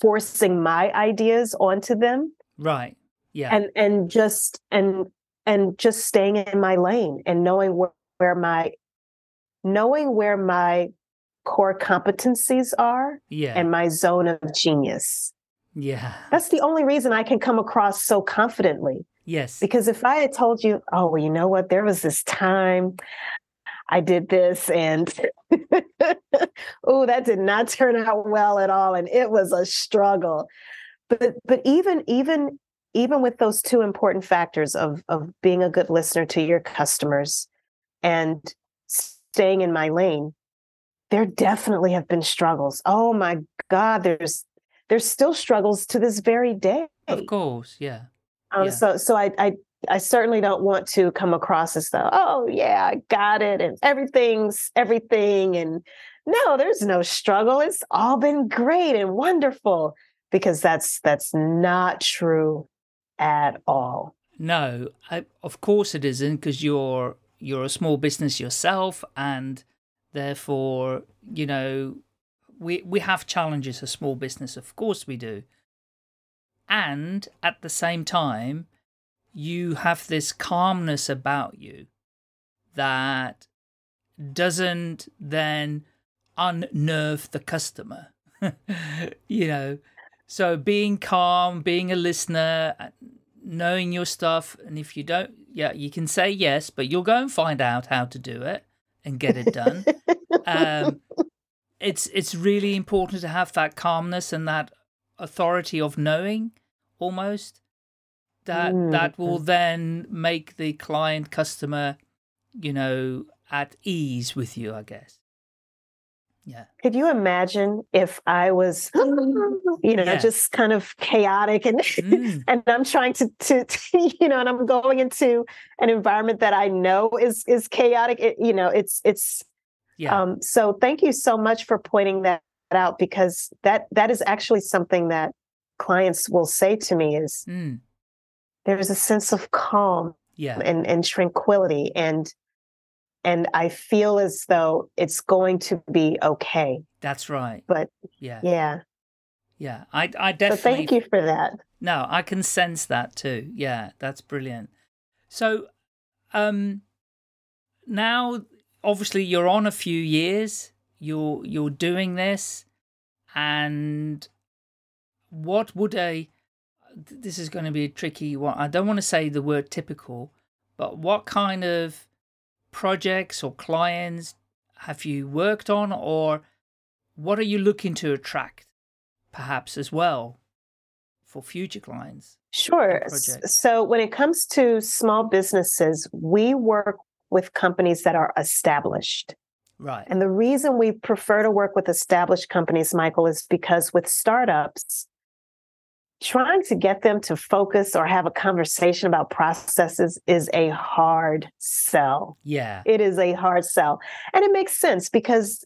[0.00, 2.96] forcing my ideas onto them right
[3.32, 5.06] yeah and and just and
[5.44, 8.70] and just staying in my lane and knowing where, where my
[9.64, 10.88] knowing where my
[11.44, 13.54] core competencies are yeah.
[13.56, 15.32] and my zone of genius.
[15.74, 16.14] Yeah.
[16.30, 19.06] That's the only reason i can come across so confidently.
[19.24, 19.60] Yes.
[19.60, 21.68] Because if i had told you oh well you know what?
[21.68, 22.96] There was this time
[23.90, 25.12] I did this and
[26.84, 28.94] oh, that did not turn out well at all.
[28.94, 30.46] And it was a struggle.
[31.08, 32.58] But but even even
[32.94, 37.48] even with those two important factors of of being a good listener to your customers
[38.02, 38.40] and
[38.86, 40.34] staying in my lane,
[41.10, 42.80] there definitely have been struggles.
[42.86, 43.38] Oh my
[43.68, 44.44] God, there's
[44.88, 46.86] there's still struggles to this very day.
[47.06, 48.02] Of course, yeah.
[48.52, 48.70] Um, yeah.
[48.70, 49.52] So so I I
[49.88, 53.78] I certainly don't want to come across as though, oh yeah, I got it and
[53.82, 55.56] everything's everything.
[55.56, 55.82] And
[56.26, 57.60] no, there's no struggle.
[57.60, 59.94] It's all been great and wonderful
[60.30, 62.68] because that's that's not true
[63.18, 64.14] at all.
[64.38, 69.64] No, I, of course it isn't because you're you're a small business yourself and
[70.12, 71.02] therefore,
[71.32, 71.96] you know,
[72.58, 75.42] we we have challenges as small business, of course we do.
[76.68, 78.66] And at the same time,
[79.32, 81.86] you have this calmness about you
[82.74, 83.48] that
[84.32, 85.84] doesn't then
[86.36, 88.08] unnerve the customer.
[89.28, 89.78] you know,
[90.26, 92.92] so being calm, being a listener,
[93.44, 94.56] knowing your stuff.
[94.64, 97.86] And if you don't, yeah, you can say yes, but you'll go and find out
[97.86, 98.64] how to do it
[99.04, 99.84] and get it done.
[100.46, 101.00] um,
[101.80, 104.70] it's it's really important to have that calmness and that
[105.18, 106.52] authority of knowing,
[106.98, 107.60] almost
[108.44, 108.90] that mm.
[108.90, 111.96] that will then make the client customer,
[112.52, 114.74] you know, at ease with you.
[114.74, 115.19] I guess.
[116.50, 116.64] Yeah.
[116.82, 120.16] Could you imagine if I was, you know, yeah.
[120.16, 122.42] just kind of chaotic and mm.
[122.48, 123.78] and I'm trying to, to, to
[124.20, 125.44] you know, and I'm going into
[125.78, 128.18] an environment that I know is is chaotic.
[128.20, 129.42] It, you know, it's it's
[129.96, 130.18] yeah.
[130.18, 132.42] Um, so thank you so much for pointing that
[132.72, 135.32] out because that that is actually something that
[135.78, 137.78] clients will say to me is mm.
[138.64, 140.58] there's a sense of calm yeah.
[140.64, 142.32] and, and tranquility and
[143.24, 146.82] and I feel as though it's going to be okay.
[147.00, 147.62] That's right.
[147.66, 148.80] But yeah, yeah,
[149.58, 149.84] yeah.
[149.92, 150.56] I I definitely.
[150.56, 151.54] So thank you for that.
[151.80, 153.50] No, I can sense that too.
[153.54, 154.70] Yeah, that's brilliant.
[155.28, 155.66] So,
[156.32, 156.82] um,
[157.86, 158.42] now
[158.82, 160.72] obviously you're on a few years.
[160.98, 162.66] You're you're doing this,
[163.34, 164.26] and
[165.30, 166.28] what would a
[166.94, 168.58] this is going to be a tricky one.
[168.58, 170.32] I don't want to say the word typical,
[170.76, 172.06] but what kind of
[172.70, 174.34] projects or clients
[174.78, 176.42] have you worked on, or
[177.14, 178.66] what are you looking to attract,
[179.32, 180.40] perhaps as well,
[181.24, 182.38] for future clients?
[182.50, 183.02] Sure.
[183.44, 186.96] So, when it comes to small businesses, we work
[187.28, 189.34] with companies that are established.
[189.78, 190.06] Right.
[190.08, 195.06] And the reason we prefer to work with established companies, Michael, is because with startups,
[196.20, 201.48] trying to get them to focus or have a conversation about processes is a hard
[201.58, 202.36] sell.
[202.44, 202.82] Yeah.
[202.84, 204.00] It is a hard sell.
[204.34, 205.64] And it makes sense because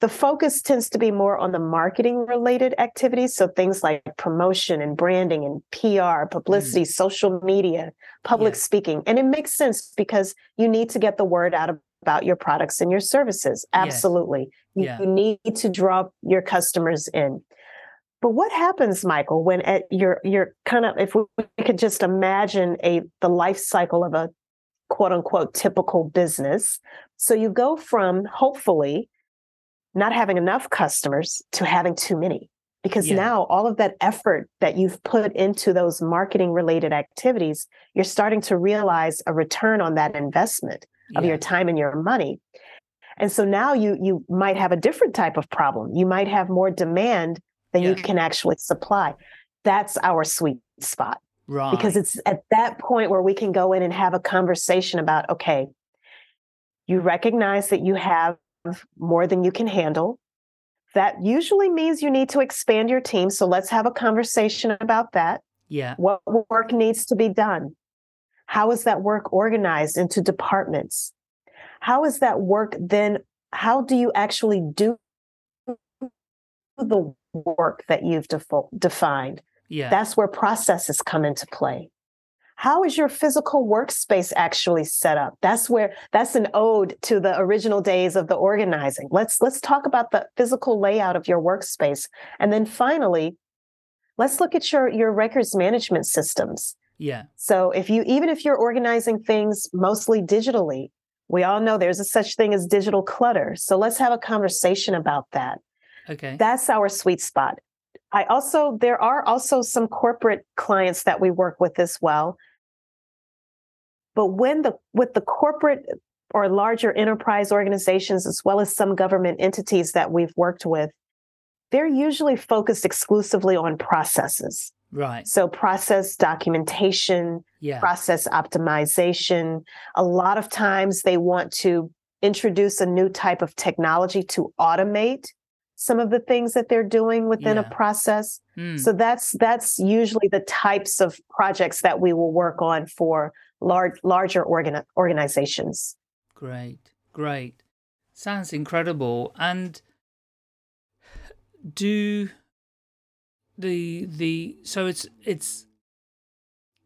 [0.00, 3.36] the focus tends to be more on the marketing related activities.
[3.36, 6.86] So things like promotion and branding and PR, publicity, mm.
[6.86, 7.92] social media,
[8.24, 8.60] public yeah.
[8.60, 9.02] speaking.
[9.06, 12.80] And it makes sense because you need to get the word out about your products
[12.80, 13.66] and your services.
[13.74, 14.48] Absolutely.
[14.74, 14.86] Yes.
[14.86, 14.98] Yeah.
[15.00, 17.42] You, you need to draw your customers in.
[18.22, 21.24] But what happens, Michael, when at your you're kind of if we
[21.64, 24.28] could just imagine a the life cycle of a
[24.90, 26.78] quote unquote typical business.
[27.16, 29.08] So you go from hopefully
[29.94, 32.50] not having enough customers to having too many
[32.82, 33.16] because yeah.
[33.16, 38.40] now all of that effort that you've put into those marketing related activities you're starting
[38.40, 41.30] to realize a return on that investment of yeah.
[41.30, 42.38] your time and your money
[43.18, 46.48] and so now you you might have a different type of problem you might have
[46.48, 47.40] more demand
[47.72, 47.90] than yeah.
[47.90, 49.14] you can actually supply.
[49.64, 51.20] That's our sweet spot.
[51.46, 51.70] Right.
[51.72, 55.28] Because it's at that point where we can go in and have a conversation about
[55.30, 55.66] okay,
[56.86, 58.36] you recognize that you have
[58.98, 60.18] more than you can handle.
[60.94, 63.30] That usually means you need to expand your team.
[63.30, 65.40] So let's have a conversation about that.
[65.68, 65.94] Yeah.
[65.98, 67.76] What work needs to be done?
[68.46, 71.12] How is that work organized into departments?
[71.78, 73.18] How is that work then?
[73.52, 74.96] How do you actually do
[76.76, 78.26] the work that you've
[78.78, 79.42] defined.
[79.68, 79.88] Yeah.
[79.90, 81.90] That's where processes come into play.
[82.56, 85.38] How is your physical workspace actually set up?
[85.40, 89.08] That's where that's an ode to the original days of the organizing.
[89.10, 92.06] Let's let's talk about the physical layout of your workspace.
[92.38, 93.36] And then finally,
[94.18, 96.76] let's look at your your records management systems.
[96.98, 97.22] Yeah.
[97.36, 100.90] So if you even if you're organizing things mostly digitally,
[101.28, 103.54] we all know there's a such thing as digital clutter.
[103.56, 105.60] So let's have a conversation about that.
[106.10, 106.36] Okay.
[106.38, 107.58] That's our sweet spot.
[108.12, 112.36] I also, there are also some corporate clients that we work with as well.
[114.16, 115.86] But when the, with the corporate
[116.34, 120.90] or larger enterprise organizations, as well as some government entities that we've worked with,
[121.70, 124.72] they're usually focused exclusively on processes.
[124.92, 125.26] Right.
[125.28, 127.78] So process documentation, yeah.
[127.78, 129.62] process optimization.
[129.94, 131.92] A lot of times they want to
[132.22, 135.28] introduce a new type of technology to automate
[135.80, 137.62] some of the things that they're doing within yeah.
[137.62, 138.38] a process.
[138.54, 138.78] Mm.
[138.78, 143.98] So that's that's usually the types of projects that we will work on for large
[144.04, 145.96] larger organ- organizations.
[146.34, 146.90] Great.
[147.14, 147.62] Great.
[148.12, 149.34] Sounds incredible.
[149.38, 149.80] And
[151.74, 152.28] do
[153.56, 155.64] the the so it's it's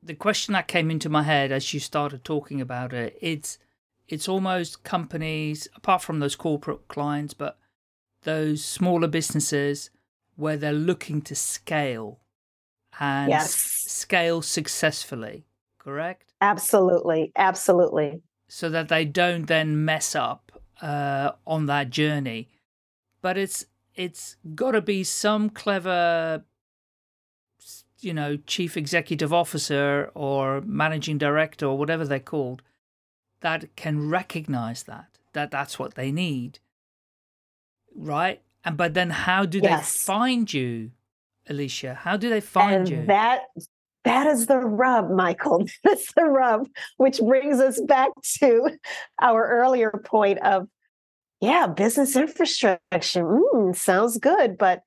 [0.04, 3.58] the question that came into my head as you started talking about it it's
[4.08, 7.58] it's almost companies apart from those corporate clients but
[8.24, 9.90] those smaller businesses
[10.36, 12.20] where they're looking to scale
[12.98, 13.54] and yes.
[13.54, 15.46] scale successfully,
[15.78, 16.32] correct?
[16.40, 18.20] Absolutely, absolutely.
[18.48, 22.50] So that they don't then mess up uh, on that journey.
[23.22, 26.44] But it's it's got to be some clever
[28.04, 32.62] you know, chief executive officer or managing director or whatever they're called
[33.40, 36.58] that can recognize that, that that's what they need.
[37.94, 38.40] Right?
[38.64, 39.80] And but then how do yes.
[39.92, 40.90] they find you,
[41.48, 41.94] Alicia?
[41.94, 43.06] How do they find and you?
[43.06, 43.42] That
[44.04, 45.66] that is the rub, Michael.
[45.84, 46.68] That's the rub,
[46.98, 48.70] which brings us back to
[49.20, 50.68] our earlier point of,
[51.40, 52.80] yeah, business infrastructure.
[52.92, 54.82] Mm, sounds good, but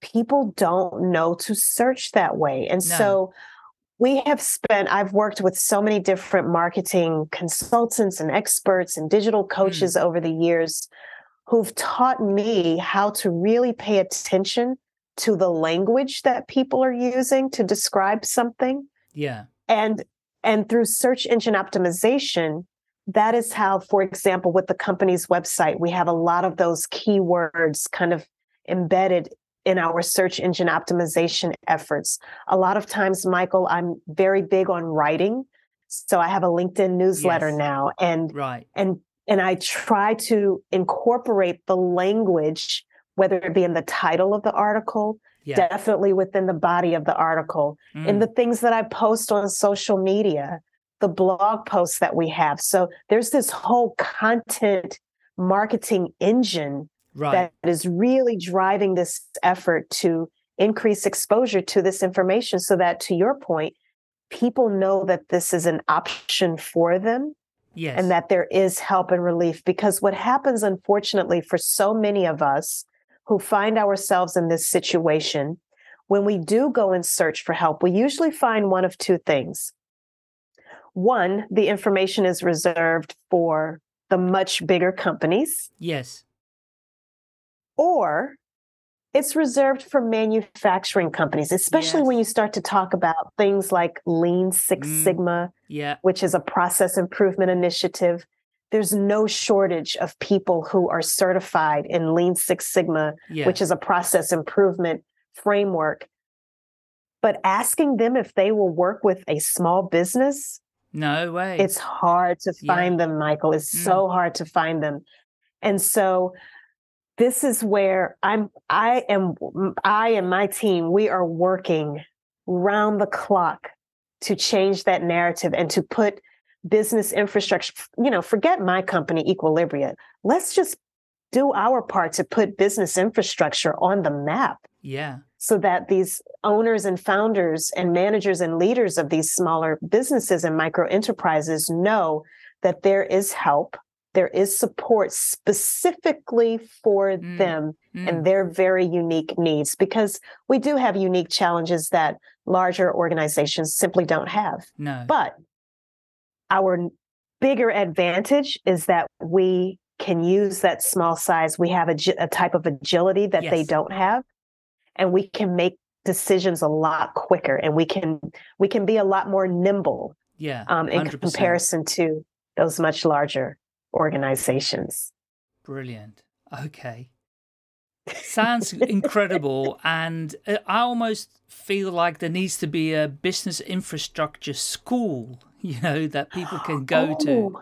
[0.00, 2.66] people don't know to search that way.
[2.68, 2.96] And no.
[2.96, 3.32] so
[3.98, 9.44] we have spent, I've worked with so many different marketing consultants and experts and digital
[9.44, 10.02] coaches mm.
[10.02, 10.88] over the years
[11.46, 14.76] who've taught me how to really pay attention
[15.16, 18.86] to the language that people are using to describe something.
[19.14, 19.44] Yeah.
[19.68, 20.04] And
[20.42, 22.66] and through search engine optimization,
[23.08, 26.86] that is how, for example, with the company's website, we have a lot of those
[26.86, 28.26] keywords kind of
[28.68, 29.28] embedded
[29.64, 32.18] in our search engine optimization efforts.
[32.46, 35.44] A lot of times, Michael, I'm very big on writing.
[35.88, 37.58] So I have a LinkedIn newsletter yes.
[37.58, 38.66] now and right.
[38.74, 38.98] and
[39.28, 42.84] and I try to incorporate the language
[43.16, 45.56] whether it be in the title of the article, yeah.
[45.68, 48.06] definitely within the body of the article, mm.
[48.06, 50.60] in the things that I post on social media,
[51.00, 52.60] the blog posts that we have.
[52.60, 55.00] So there's this whole content
[55.38, 57.52] marketing engine right.
[57.62, 63.14] that is really driving this effort to increase exposure to this information so that, to
[63.14, 63.74] your point,
[64.30, 67.34] people know that this is an option for them.
[67.76, 67.98] Yes.
[67.98, 69.62] And that there is help and relief.
[69.64, 72.84] Because what happens, unfortunately, for so many of us
[73.24, 75.60] who find ourselves in this situation,
[76.08, 79.72] when we do go and search for help, we usually find one of two things.
[80.94, 85.70] One, the information is reserved for the much bigger companies.
[85.78, 86.24] Yes.
[87.76, 88.36] Or
[89.16, 92.06] it's reserved for manufacturing companies, especially yes.
[92.06, 95.04] when you start to talk about things like Lean Six mm.
[95.04, 95.96] Sigma, yeah.
[96.02, 98.26] which is a process improvement initiative
[98.72, 103.46] there's no shortage of people who are certified in Lean Six Sigma, yeah.
[103.46, 105.04] which is a process improvement
[105.34, 106.08] framework.
[107.22, 110.60] But asking them if they will work with a small business,
[110.92, 111.58] no way.
[111.58, 113.06] It's hard to find yeah.
[113.06, 113.52] them, Michael.
[113.52, 113.84] It's mm.
[113.84, 115.04] so hard to find them.
[115.60, 116.34] And so
[117.18, 119.34] this is where I'm I am
[119.84, 122.02] I and my team, we are working
[122.46, 123.70] round the clock
[124.22, 126.20] to change that narrative and to put
[126.66, 129.94] business infrastructure, you know, forget my company, Equilibria.
[130.24, 130.76] Let's just
[131.32, 134.58] do our part to put business infrastructure on the map.
[134.80, 135.18] Yeah.
[135.38, 140.56] So that these owners and founders and managers and leaders of these smaller businesses and
[140.56, 142.24] micro enterprises know
[142.62, 143.76] that there is help,
[144.16, 147.36] there is support specifically for mm.
[147.36, 148.08] them mm.
[148.08, 154.06] and their very unique needs, because we do have unique challenges that larger organizations simply
[154.06, 154.64] don't have.
[154.78, 155.04] No.
[155.06, 155.36] But
[156.50, 156.88] our
[157.42, 161.58] bigger advantage is that we can use that small size.
[161.58, 163.50] We have a, a type of agility that yes.
[163.50, 164.24] they don't have,
[164.96, 168.18] and we can make decisions a lot quicker, and we can
[168.58, 170.16] we can be a lot more nimble.
[170.38, 171.20] Yeah, um, in 100%.
[171.20, 172.24] comparison to
[172.56, 173.58] those much larger
[173.96, 175.12] organizations.
[175.64, 176.22] Brilliant.
[176.62, 177.10] Okay.
[178.08, 179.80] Sounds incredible.
[179.84, 185.80] And uh, I almost feel like there needs to be a business infrastructure school you
[185.80, 187.58] know, that people can go oh, to.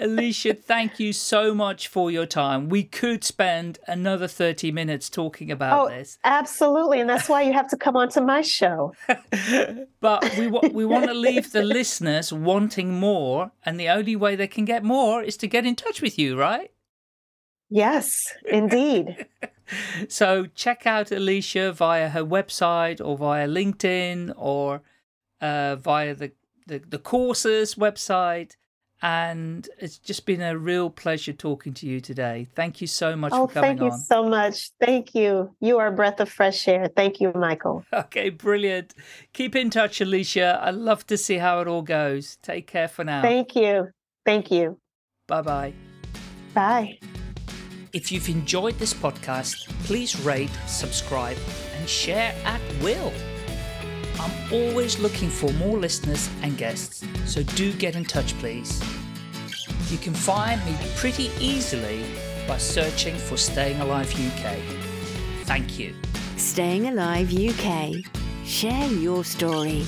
[0.01, 2.69] Alicia, thank you so much for your time.
[2.69, 6.19] We could spend another 30 minutes talking about oh, this.
[6.25, 7.01] Absolutely.
[7.01, 8.95] And that's why you have to come onto my show.
[10.01, 13.53] but we, we want to leave the listeners wanting more.
[13.65, 16.39] And the only way they can get more is to get in touch with you,
[16.39, 16.71] right?
[17.69, 19.27] Yes, indeed.
[20.09, 24.83] so check out Alicia via her website or via LinkedIn or
[25.43, 26.33] uh, via the,
[26.67, 28.53] the, the courses website.
[29.05, 32.47] And it's just been a real pleasure talking to you today.
[32.55, 33.79] Thank you so much oh, for coming on.
[33.79, 34.71] Thank you so much.
[34.81, 35.57] Thank you.
[35.59, 36.89] You are a breath of fresh air.
[36.95, 37.85] Thank you, Michael.
[37.93, 38.95] Okay, brilliant.
[39.33, 40.61] Keep in touch, Alicia.
[40.63, 42.37] I'd love to see how it all goes.
[42.43, 43.23] Take care for now.
[43.23, 43.89] Thank you.
[44.25, 44.79] Thank you.
[45.27, 45.73] Bye bye.
[46.55, 46.99] Bye.
[47.93, 51.37] If you've enjoyed this podcast, please rate, subscribe,
[51.77, 53.13] and share at will.
[54.21, 58.83] I'm always looking for more listeners and guests, so do get in touch, please.
[59.91, 62.05] You can find me pretty easily
[62.47, 64.57] by searching for Staying Alive UK.
[65.45, 65.95] Thank you.
[66.37, 68.05] Staying Alive UK.
[68.45, 69.85] Share your story.